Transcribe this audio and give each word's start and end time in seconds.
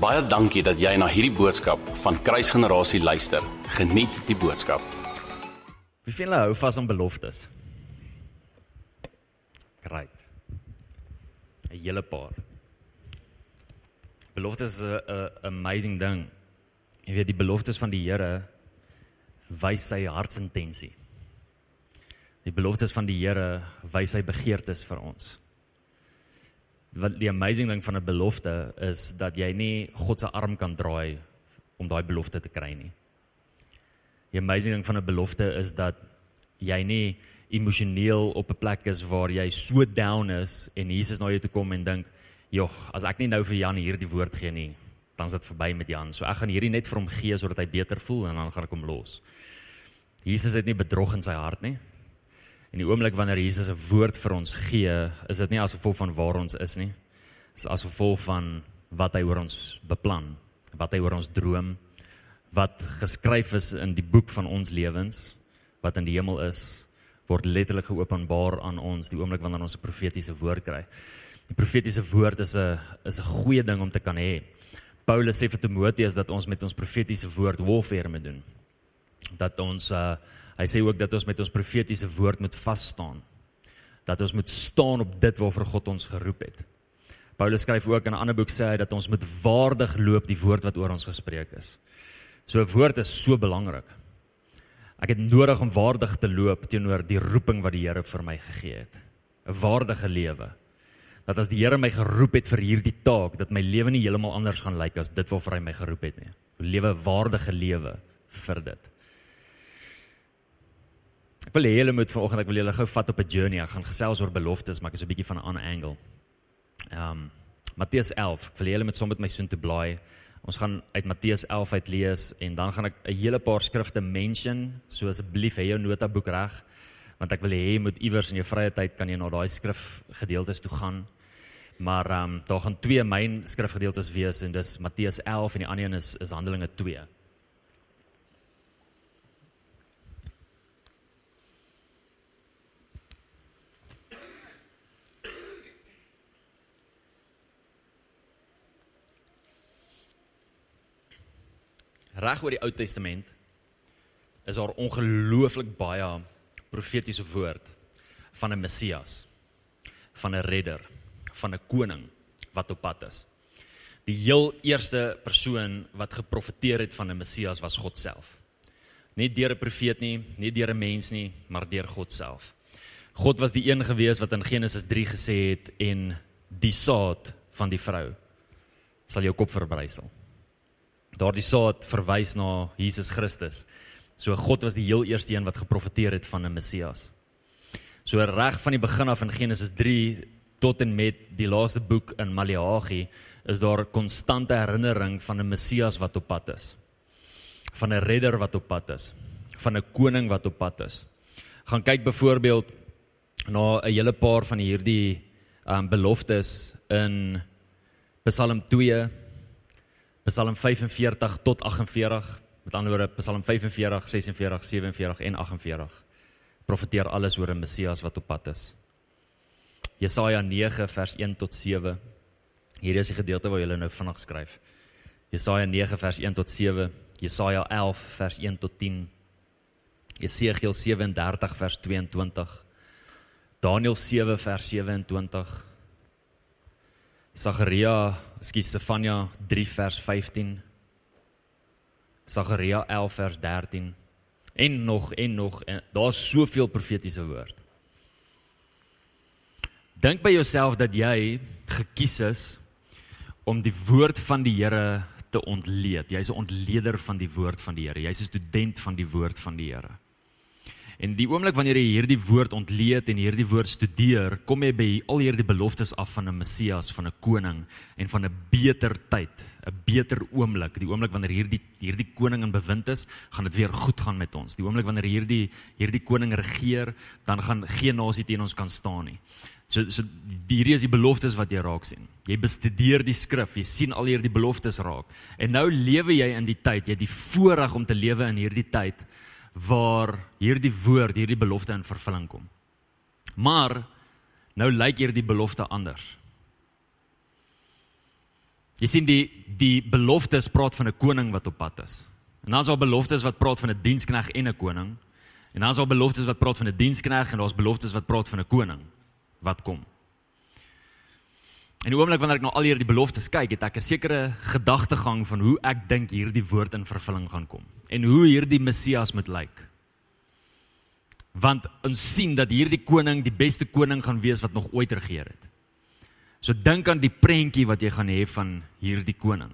Baie 0.00 0.22
dankie 0.24 0.62
dat 0.64 0.78
jy 0.80 0.94
na 0.96 1.04
hierdie 1.12 1.34
boodskap 1.36 1.80
van 2.00 2.16
Kruisgenerasie 2.24 3.02
luister. 3.04 3.44
Geniet 3.76 4.14
die 4.24 4.36
boodskap. 4.40 4.80
Wie 6.08 6.14
vind 6.16 6.32
hou 6.32 6.54
vas 6.56 6.78
aan 6.80 6.86
beloftes? 6.88 7.42
Great. 9.84 10.24
'n 11.68 11.76
Hele 11.84 12.02
paar. 12.02 12.32
Beloftes 14.32 14.80
is 14.80 14.82
'n 14.82 15.30
amazing 15.42 15.98
ding. 15.98 16.30
Jy 17.04 17.14
weet 17.14 17.26
die 17.26 17.36
beloftes 17.44 17.78
van 17.78 17.90
die 17.90 18.00
Here 18.00 18.48
wys 19.48 19.88
sy 19.88 20.06
hartsintensie. 20.06 20.94
Die 22.44 22.52
beloftes 22.52 22.92
van 22.92 23.04
die 23.06 23.20
Here 23.20 23.62
wys 23.92 24.10
sy 24.10 24.22
begeertes 24.22 24.82
vir 24.84 24.98
ons. 25.00 25.39
Wat 26.92 27.18
die 27.20 27.28
amazing 27.30 27.68
ding 27.70 27.84
van 27.84 27.96
'n 27.96 28.04
belofte 28.04 28.74
is 28.80 29.16
dat 29.16 29.36
jy 29.36 29.52
nie 29.52 29.90
God 29.94 30.20
se 30.20 30.26
arm 30.26 30.56
kan 30.56 30.74
draai 30.74 31.18
om 31.78 31.88
daai 31.88 32.02
belofte 32.02 32.40
te 32.40 32.48
kry 32.48 32.74
nie. 32.74 32.90
Die 34.30 34.40
amazing 34.40 34.74
ding 34.74 34.86
van 34.86 34.96
'n 34.96 35.04
belofte 35.04 35.54
is 35.54 35.72
dat 35.72 35.96
jy 36.58 36.82
nie 36.82 37.16
emosioneel 37.50 38.30
op 38.30 38.50
'n 38.50 38.58
plek 38.58 38.86
is 38.86 39.02
waar 39.02 39.30
jy 39.30 39.50
so 39.50 39.84
down 39.84 40.30
is 40.30 40.68
en 40.76 40.90
Jesus 40.90 41.20
na 41.20 41.28
jou 41.28 41.38
toe 41.38 41.50
kom 41.50 41.72
en 41.72 41.84
dink, 41.84 42.06
"Jog, 42.50 42.90
as 42.92 43.04
ek 43.04 43.18
nie 43.18 43.28
nou 43.28 43.44
vir 43.44 43.56
Jan 43.56 43.76
hierdie 43.76 44.08
woord 44.08 44.36
gee 44.36 44.50
nie, 44.50 44.74
dan 45.16 45.26
is 45.26 45.32
dit 45.32 45.44
verby 45.44 45.74
met 45.74 45.88
Jan. 45.88 46.12
So 46.12 46.24
ek 46.24 46.36
gaan 46.36 46.48
hierdie 46.48 46.70
net 46.70 46.86
vir 46.86 46.98
hom 46.98 47.08
gee 47.08 47.36
sodat 47.36 47.58
hy 47.58 47.66
beter 47.66 48.00
voel 48.00 48.28
en 48.28 48.34
dan 48.34 48.50
gaan 48.50 48.64
ek 48.64 48.70
hom 48.70 48.84
los." 48.84 49.22
Jesus 50.24 50.52
het 50.52 50.66
nie 50.66 50.74
bedrog 50.74 51.14
in 51.14 51.22
sy 51.22 51.32
hart 51.32 51.62
nie. 51.62 51.78
En 52.70 52.78
die 52.78 52.86
oomblik 52.86 53.14
wanneer 53.14 53.38
Jesus 53.38 53.68
'n 53.68 53.78
woord 53.90 54.16
vir 54.16 54.32
ons 54.32 54.54
gee, 54.54 55.10
is 55.28 55.38
dit 55.38 55.50
nie 55.50 55.60
as 55.60 55.74
gevolg 55.74 55.96
van 55.96 56.14
waar 56.14 56.36
ons 56.36 56.54
is 56.54 56.76
nie. 56.76 56.92
Dit 57.54 57.64
is 57.64 57.66
as 57.66 57.84
gevolg 57.84 58.20
van 58.20 58.62
wat 58.90 59.14
hy 59.14 59.22
oor 59.22 59.38
ons 59.38 59.80
beplan, 59.82 60.36
wat 60.76 60.92
hy 60.92 60.98
oor 60.98 61.12
ons 61.12 61.28
droom, 61.28 61.76
wat 62.52 62.82
geskryf 63.00 63.52
is 63.54 63.72
in 63.72 63.94
die 63.94 64.02
boek 64.02 64.28
van 64.28 64.46
ons 64.46 64.70
lewens 64.70 65.36
wat 65.84 65.96
in 65.96 66.04
die 66.04 66.16
hemel 66.18 66.40
is 66.44 66.86
word 67.30 67.46
letterlik 67.46 67.86
geopenbaar 67.86 68.58
aan 68.66 68.80
ons 68.82 69.10
die 69.10 69.18
oomblik 69.18 69.42
wanneer 69.42 69.62
ons 69.62 69.76
'n 69.76 69.82
profetiese 69.82 70.34
woord 70.34 70.64
kry. 70.64 70.84
Die 71.48 71.54
profetiese 71.54 72.02
woord 72.02 72.40
is 72.40 72.56
'n 72.56 72.78
is 73.04 73.18
'n 73.18 73.24
goeie 73.24 73.62
ding 73.62 73.80
om 73.80 73.90
te 73.90 74.00
kan 74.00 74.16
hê. 74.16 74.42
Paulus 75.06 75.42
sê 75.42 75.48
vir 75.48 75.60
Timoteus 75.60 76.14
dat 76.14 76.30
ons 76.30 76.46
met 76.46 76.62
ons 76.62 76.74
profetiese 76.74 77.28
woord 77.28 77.58
warfare 77.58 78.08
moet 78.08 78.24
doen. 78.24 78.42
Dat 79.38 79.58
ons 79.60 79.90
uh 79.90 80.16
hy 80.60 80.66
sê 80.68 80.82
ook 80.84 80.98
dat 81.00 81.12
ons 81.16 81.24
met 81.28 81.38
ons 81.40 81.52
profetiese 81.52 82.08
woord 82.16 82.42
moet 82.44 82.56
vas 82.64 82.88
staan. 82.92 83.22
Dat 84.08 84.20
ons 84.20 84.34
moet 84.36 84.50
staan 84.50 85.00
op 85.00 85.14
dit 85.20 85.38
waarvoor 85.40 85.66
God 85.72 85.88
ons 85.94 86.10
geroep 86.12 86.44
het. 86.44 86.60
Paulus 87.40 87.64
skryf 87.64 87.86
ook 87.88 88.06
in 88.06 88.12
'n 88.12 88.20
ander 88.20 88.36
boek 88.36 88.50
sê 88.50 88.72
hy 88.72 88.76
dat 88.76 88.92
ons 88.92 89.08
moet 89.08 89.24
waardig 89.42 89.96
loop 89.96 90.26
die 90.26 90.36
woord 90.36 90.64
wat 90.64 90.76
oor 90.76 90.90
ons 90.90 91.08
gespreek 91.08 91.52
is. 91.56 91.78
So 92.46 92.60
'n 92.60 92.68
woord 92.68 92.98
is 92.98 93.22
so 93.22 93.38
belangrik. 93.38 93.88
Ek 95.00 95.08
het 95.08 95.18
nodig 95.18 95.60
om 95.60 95.70
waardig 95.72 96.16
te 96.16 96.28
loop 96.28 96.68
teenoor 96.68 97.06
die 97.06 97.18
roeping 97.18 97.62
wat 97.62 97.72
die 97.72 97.86
Here 97.86 98.02
vir 98.02 98.22
my 98.22 98.36
gegee 98.36 98.74
het. 98.74 99.00
'n 99.46 99.52
Waardige 99.52 100.08
lewe. 100.08 100.50
Dat 101.26 101.38
as 101.38 101.48
die 101.48 101.64
Here 101.64 101.78
my 101.78 101.90
geroep 101.90 102.34
het 102.34 102.48
vir 102.48 102.58
hierdie 102.58 102.96
taak, 103.02 103.38
dat 103.38 103.50
my 103.50 103.60
lewe 103.60 103.90
nie 103.90 104.02
heeltemal 104.02 104.32
anders 104.32 104.60
gaan 104.60 104.78
lyk 104.78 104.98
as 104.98 105.08
dit 105.08 105.28
waarvoor 105.28 105.54
hy 105.54 105.60
my 105.60 105.72
geroep 105.72 106.02
het 106.02 106.16
nie. 106.18 106.28
'n 106.60 106.64
Lewe 106.64 106.94
waardige 106.94 107.52
lewe 107.52 107.98
vir 108.28 108.60
dit. 108.60 108.90
Ek 111.48 111.54
wil 111.56 111.64
hê 111.64 111.78
julle 111.78 111.92
moet 111.96 112.10
vanoggend 112.12 112.42
ek 112.42 112.48
wil 112.50 112.58
julle 112.60 112.72
gou 112.76 112.86
vat 112.86 113.10
op 113.10 113.20
'n 113.20 113.28
journey. 113.28 113.60
Ek 113.62 113.70
gaan 113.70 113.84
gesels 113.84 114.20
oor 114.20 114.30
beloftes, 114.30 114.80
maar 114.80 114.90
ek 114.90 114.98
is 114.98 115.02
'n 115.02 115.08
bietjie 115.08 115.24
van 115.24 115.38
'n 115.38 115.46
ander 115.48 115.62
angle. 115.62 115.96
Ehm 116.90 117.10
um, 117.10 117.30
Matteus 117.76 118.12
11. 118.12 118.50
Ek 118.50 118.58
wil 118.58 118.66
hê 118.66 118.72
julle 118.72 118.84
moet 118.84 118.96
saam 118.96 119.08
met 119.08 119.18
my 119.18 119.28
soontoe 119.28 119.58
blaai. 119.58 119.98
Ons 120.44 120.56
gaan 120.56 120.82
uit 120.92 121.04
Matteus 121.04 121.46
11 121.46 121.72
uit 121.72 121.88
lees 121.88 122.34
en 122.40 122.54
dan 122.54 122.72
gaan 122.72 122.86
ek 122.86 122.94
'n 123.04 123.14
hele 123.14 123.38
paar 123.38 123.62
skrifte 123.62 124.00
mention, 124.00 124.82
so 124.88 125.08
asseblief 125.08 125.56
hê 125.56 125.64
jou 125.68 125.78
notaboek 125.78 126.26
reg 126.28 126.64
want 127.18 127.32
ek 127.32 127.42
wil 127.42 127.50
hê 127.50 127.74
jy 127.74 127.78
moet 127.78 127.98
iewers 127.98 128.30
in 128.30 128.36
jou 128.36 128.44
vrye 128.44 128.70
tyd 128.70 128.96
kan 128.96 129.08
jy 129.08 129.16
na 129.16 129.28
daai 129.28 129.48
skrifgedeeltes 129.48 130.60
toe 130.60 130.72
gaan. 130.72 131.06
Maar 131.78 132.10
ehm 132.10 132.24
um, 132.24 132.42
daar 132.46 132.60
gaan 132.60 132.80
twee 132.80 133.04
myn 133.04 133.42
skrifgedeeltes 133.44 134.12
wees 134.12 134.42
en 134.42 134.52
dis 134.52 134.78
Matteus 134.78 135.20
11 135.24 135.54
en 135.54 135.60
die 135.60 135.68
ander 135.68 135.84
een 135.84 135.94
is 135.94 136.16
is 136.16 136.30
Handelinge 136.30 136.68
2. 136.76 137.06
Reg 152.20 152.42
oor 152.44 152.54
die 152.54 152.62
Ou 152.62 152.70
Testament 152.74 153.28
is 154.48 154.58
daar 154.58 154.74
ongelooflik 154.80 155.72
baie 155.78 156.08
profetiese 156.70 157.24
woord 157.32 157.66
van 158.40 158.52
'n 158.52 158.60
Messias, 158.60 159.26
van 160.12 160.34
'n 160.34 160.44
redder, 160.44 160.80
van 161.32 161.54
'n 161.54 161.60
koning 161.68 162.08
wat 162.52 162.70
op 162.70 162.80
pad 162.80 163.02
is. 163.02 163.26
Die 164.04 164.16
heel 164.16 164.54
eerste 164.62 165.18
persoon 165.24 165.86
wat 165.92 166.14
geprofeteer 166.14 166.80
het 166.80 166.94
van 166.94 167.10
'n 167.10 167.16
Messias 167.16 167.60
was 167.60 167.76
God 167.76 167.98
self. 167.98 168.40
Nie 169.14 169.28
deur 169.28 169.50
'n 169.50 169.58
profeet 169.58 170.00
nie, 170.00 170.24
nie 170.36 170.52
deur 170.52 170.70
'n 170.70 170.78
mens 170.78 171.10
nie, 171.10 171.32
maar 171.48 171.68
deur 171.68 171.88
God 171.88 172.12
self. 172.12 172.54
God 173.12 173.38
was 173.38 173.52
die 173.52 173.70
een 173.70 173.84
gewees 173.84 174.18
wat 174.18 174.32
in 174.32 174.44
Genesis 174.44 174.86
3 174.86 175.06
gesê 175.06 175.50
het 175.50 175.72
en 175.78 176.18
die 176.48 176.72
saad 176.72 177.34
van 177.50 177.68
die 177.68 177.80
vrou 177.80 178.14
sal 179.06 179.22
jou 179.22 179.34
kop 179.34 179.50
verbrysel 179.50 180.10
daardie 181.18 181.44
saad 181.44 181.84
verwys 181.84 182.34
na 182.36 182.68
Jesus 182.76 183.10
Christus. 183.10 183.64
So 184.16 184.36
God 184.36 184.62
was 184.62 184.74
die 184.74 184.84
heel 184.84 185.04
eerste 185.04 185.34
een 185.34 185.44
wat 185.44 185.56
geprofeteer 185.56 186.12
het 186.12 186.26
van 186.26 186.46
'n 186.46 186.52
Messias. 186.52 187.10
So 188.04 188.18
reg 188.18 188.60
van 188.60 188.72
die 188.72 188.80
begin 188.80 189.08
af 189.08 189.22
in 189.22 189.32
Genesis 189.32 189.70
3 189.70 190.24
tot 190.58 190.80
en 190.80 190.94
met 190.94 191.16
die 191.36 191.48
laaste 191.48 191.80
boek 191.80 192.12
in 192.18 192.34
Maleagi 192.34 193.08
is 193.44 193.60
daar 193.60 193.84
konstante 193.84 194.54
herinnering 194.54 195.22
van 195.22 195.40
'n 195.40 195.48
Messias 195.48 195.98
wat 195.98 196.16
op 196.16 196.26
pad 196.26 196.48
is. 196.48 196.76
Van 197.72 197.92
'n 197.92 198.02
redder 198.02 198.38
wat 198.38 198.54
op 198.54 198.66
pad 198.66 198.90
is, 198.90 199.14
van 199.56 199.76
'n 199.76 199.84
koning 199.92 200.28
wat 200.28 200.46
op 200.46 200.58
pad 200.58 200.80
is. 200.80 201.06
Gaan 201.64 201.82
kyk 201.82 202.04
byvoorbeeld 202.04 202.66
na 203.48 203.80
'n 203.80 203.92
hele 203.92 204.12
paar 204.12 204.44
van 204.44 204.58
hierdie 204.58 205.22
um 205.66 205.88
beloftes 205.88 206.74
in 206.88 207.42
Psalm 208.24 208.62
2 208.66 209.08
Psalm 210.24 210.56
45 210.56 211.42
tot 211.42 211.62
48. 211.62 212.40
Met 212.64 212.74
ander 212.74 212.92
woorde 212.92 213.14
Psalm 213.16 213.42
45, 213.42 214.08
46, 214.08 214.64
47 214.64 215.20
en 215.20 215.34
48 215.34 216.04
profeteer 216.70 217.08
alles 217.08 217.38
oor 217.38 217.50
'n 217.50 217.58
Messias 217.58 218.02
wat 218.02 218.16
op 218.16 218.26
pad 218.26 218.46
is. 218.46 218.74
Jesaja 219.98 220.40
9 220.40 220.88
vers 220.88 221.14
1 221.16 221.36
tot 221.36 221.54
7. 221.54 221.98
Hierdie 222.80 223.00
is 223.00 223.08
die 223.08 223.16
gedeelte 223.16 223.50
waar 223.50 223.60
jy 223.60 223.76
nou 223.76 223.90
vinnig 223.90 224.18
skryf. 224.18 224.60
Jesaja 225.30 225.66
9 225.66 225.98
vers 225.98 226.18
1 226.18 226.34
tot 226.34 226.50
7, 226.50 226.92
Jesaja 227.20 227.66
11 227.68 227.98
vers 227.98 228.38
1 228.38 228.58
tot 228.58 228.78
10. 228.78 229.10
Jesegiel 230.18 230.72
37 230.72 231.56
vers 231.56 231.76
22. 231.76 232.64
Daniël 233.60 233.94
7 233.94 234.38
vers 234.38 234.68
27. 234.68 235.69
Sagaria, 237.34 238.14
skus 238.42 238.68
Stefania 238.68 239.28
3 239.48 239.64
vers 239.64 240.00
15. 240.02 240.58
Sagaria 242.26 242.84
11 242.88 243.14
vers 243.14 243.38
13 243.40 243.94
en 244.54 244.84
nog 244.84 245.12
en 245.14 245.34
nog 245.34 245.62
en 245.64 245.80
daar's 245.92 246.18
soveel 246.30 246.66
profetiese 246.66 247.24
woord. 247.26 247.56
Dink 250.00 250.22
by 250.24 250.32
jouself 250.32 250.76
dat 250.80 250.94
jy 250.96 251.38
gekies 251.70 252.18
is 252.24 252.44
om 253.44 253.62
die 253.62 253.74
woord 253.86 254.18
van 254.18 254.44
die 254.44 254.54
Here 254.58 255.02
te 255.30 255.42
ontleed. 255.46 256.10
Jy's 256.10 256.30
'n 256.30 256.42
ontleder 256.42 256.98
van 256.98 257.16
die 257.16 257.30
woord 257.30 257.60
van 257.60 257.74
die 257.74 257.86
Here. 257.88 258.00
Jy's 258.00 258.20
'n 258.20 258.24
student 258.24 258.80
van 258.80 258.94
die 258.94 259.06
woord 259.06 259.38
van 259.38 259.56
die 259.56 259.72
Here. 259.72 259.98
En 261.00 261.14
die 261.16 261.24
oomblik 261.30 261.56
wanneer 261.56 261.78
jy 261.80 261.94
hierdie 261.94 262.18
woord 262.20 262.52
ontleed 262.52 263.06
en 263.08 263.16
hierdie 263.16 263.46
woord 263.48 263.70
studeer, 263.72 264.34
kom 264.44 264.66
jy 264.66 264.70
by 264.76 264.88
al 265.08 265.22
hierdie 265.24 265.46
beloftes 265.48 265.94
af 265.96 266.10
van 266.18 266.28
'n 266.28 266.36
Messias, 266.36 266.90
van 266.92 267.06
'n 267.08 267.12
koning 267.24 267.64
en 267.96 268.08
van 268.08 268.26
'n 268.26 268.36
beter 268.52 268.92
tyd, 269.08 269.32
'n 269.64 269.72
beter 269.86 270.20
oomblik. 270.30 270.78
Die 270.78 270.86
oomblik 270.86 271.10
wanneer 271.12 271.30
hierdie 271.30 271.60
hierdie 271.80 272.12
koning 272.14 272.42
in 272.42 272.52
bewind 272.52 272.88
is, 272.88 273.06
gaan 273.30 273.44
dit 273.44 273.54
weer 273.54 273.72
goed 273.72 273.98
gaan 273.98 274.18
met 274.18 274.34
ons. 274.34 274.56
Die 274.56 274.64
oomblik 274.64 274.84
wanneer 274.84 275.04
hierdie 275.04 275.50
hierdie 275.78 276.04
koning 276.04 276.34
regeer, 276.34 276.94
dan 277.24 277.40
gaan 277.40 277.66
geen 277.66 277.96
nasie 277.96 278.24
teen 278.24 278.40
ons 278.42 278.54
kan 278.54 278.68
staan 278.68 279.04
nie. 279.06 279.18
So 279.68 279.88
so 279.88 280.02
hierdie 280.48 280.74
is 280.74 280.82
die 280.82 280.88
beloftes 280.88 281.34
wat 281.34 281.50
jy 281.50 281.62
raak 281.62 281.84
sien. 281.84 282.08
Jy 282.26 282.36
bestudeer 282.36 283.02
die 283.02 283.14
skrif, 283.14 283.56
jy 283.56 283.64
sien 283.64 283.92
al 283.92 284.04
hierdie 284.04 284.30
beloftes 284.30 284.78
raak. 284.78 285.06
En 285.38 285.50
nou 285.50 285.70
lewe 285.70 286.12
jy 286.12 286.36
in 286.36 286.44
die 286.44 286.58
tyd, 286.62 286.86
jy 286.86 286.92
het 286.92 286.98
die 286.98 287.08
voorreg 287.08 287.74
om 287.74 287.86
te 287.86 287.94
lewe 287.94 288.28
in 288.28 288.36
hierdie 288.36 288.68
tyd 288.70 289.06
waar 289.52 290.14
hierdie 290.38 290.72
woord, 290.84 291.16
hierdie 291.16 291.38
belofte 291.38 291.74
in 291.74 291.84
vervulling 291.84 292.28
kom. 292.30 292.46
Maar 293.36 293.82
nou 294.58 294.70
lyk 294.70 295.02
hierdie 295.02 295.24
belofte 295.26 295.66
anders. 295.68 296.16
Jy 298.80 298.88
sien 298.88 299.04
die 299.04 299.24
die 299.60 299.82
beloftes 299.84 300.48
praat 300.48 300.74
van 300.74 300.88
'n 300.88 300.96
koning 300.96 301.32
wat 301.32 301.46
op 301.46 301.56
pad 301.56 301.80
is. 301.84 302.04
En 302.44 302.50
dan 302.50 302.60
is 302.60 302.66
daar 302.66 302.78
beloftes 302.78 303.22
wat 303.22 303.38
praat 303.38 303.60
van 303.60 303.70
'n 303.70 303.82
dienskneg 303.82 304.30
en 304.30 304.48
'n 304.48 304.56
koning. 304.56 304.96
En 305.52 305.60
dan 305.60 305.70
is 305.70 305.76
daar 305.76 305.86
beloftes 305.86 306.24
wat 306.24 306.38
praat 306.38 306.56
van 306.56 306.68
'n 306.68 306.76
dienskneg 306.76 307.32
en 307.32 307.38
daar's 307.38 307.54
beloftes 307.54 307.92
wat 307.92 308.06
praat 308.06 308.28
van 308.28 308.38
'n 308.38 308.46
koning 308.46 308.80
wat 309.40 309.62
kom. 309.62 309.84
En 311.84 311.90
die 311.90 311.96
oomblik 311.96 312.20
wanneer 312.20 312.36
ek 312.36 312.42
na 312.42 312.48
al 312.48 312.62
hierdie 312.62 312.86
beloftes 312.86 313.28
kyk, 313.28 313.50
het 313.50 313.62
ek 313.62 313.76
'n 313.76 313.80
sekere 313.80 314.32
gedagtegang 314.40 315.26
van 315.26 315.40
hoe 315.40 315.58
ek 315.62 315.88
dink 315.88 316.10
hierdie 316.10 316.44
woord 316.44 316.74
in 316.74 316.86
vervulling 316.86 317.30
gaan 317.30 317.46
kom 317.46 317.64
en 317.90 318.06
hoe 318.06 318.24
hierdie 318.28 318.62
Messias 318.62 319.12
moet 319.16 319.28
lyk. 319.28 319.66
Want 321.40 321.66
ons 321.86 322.00
sien 322.14 322.36
dat 322.38 322.50
hierdie 322.50 322.82
koning 322.86 323.22
die 323.26 323.34
beste 323.34 323.66
koning 323.66 324.02
gaan 324.04 324.22
wees 324.22 324.42
wat 324.44 324.54
nog 324.54 324.70
ooit 324.72 324.92
regeer 324.94 325.30
het. 325.30 325.48
So 326.40 326.54
dink 326.56 326.88
aan 326.88 327.02
die 327.02 327.12
prentjie 327.12 327.66
wat 327.68 327.82
jy 327.84 327.90
gaan 327.92 328.08
hê 328.08 328.24
van 328.30 328.60
hierdie 328.80 329.16
koning. 329.18 329.52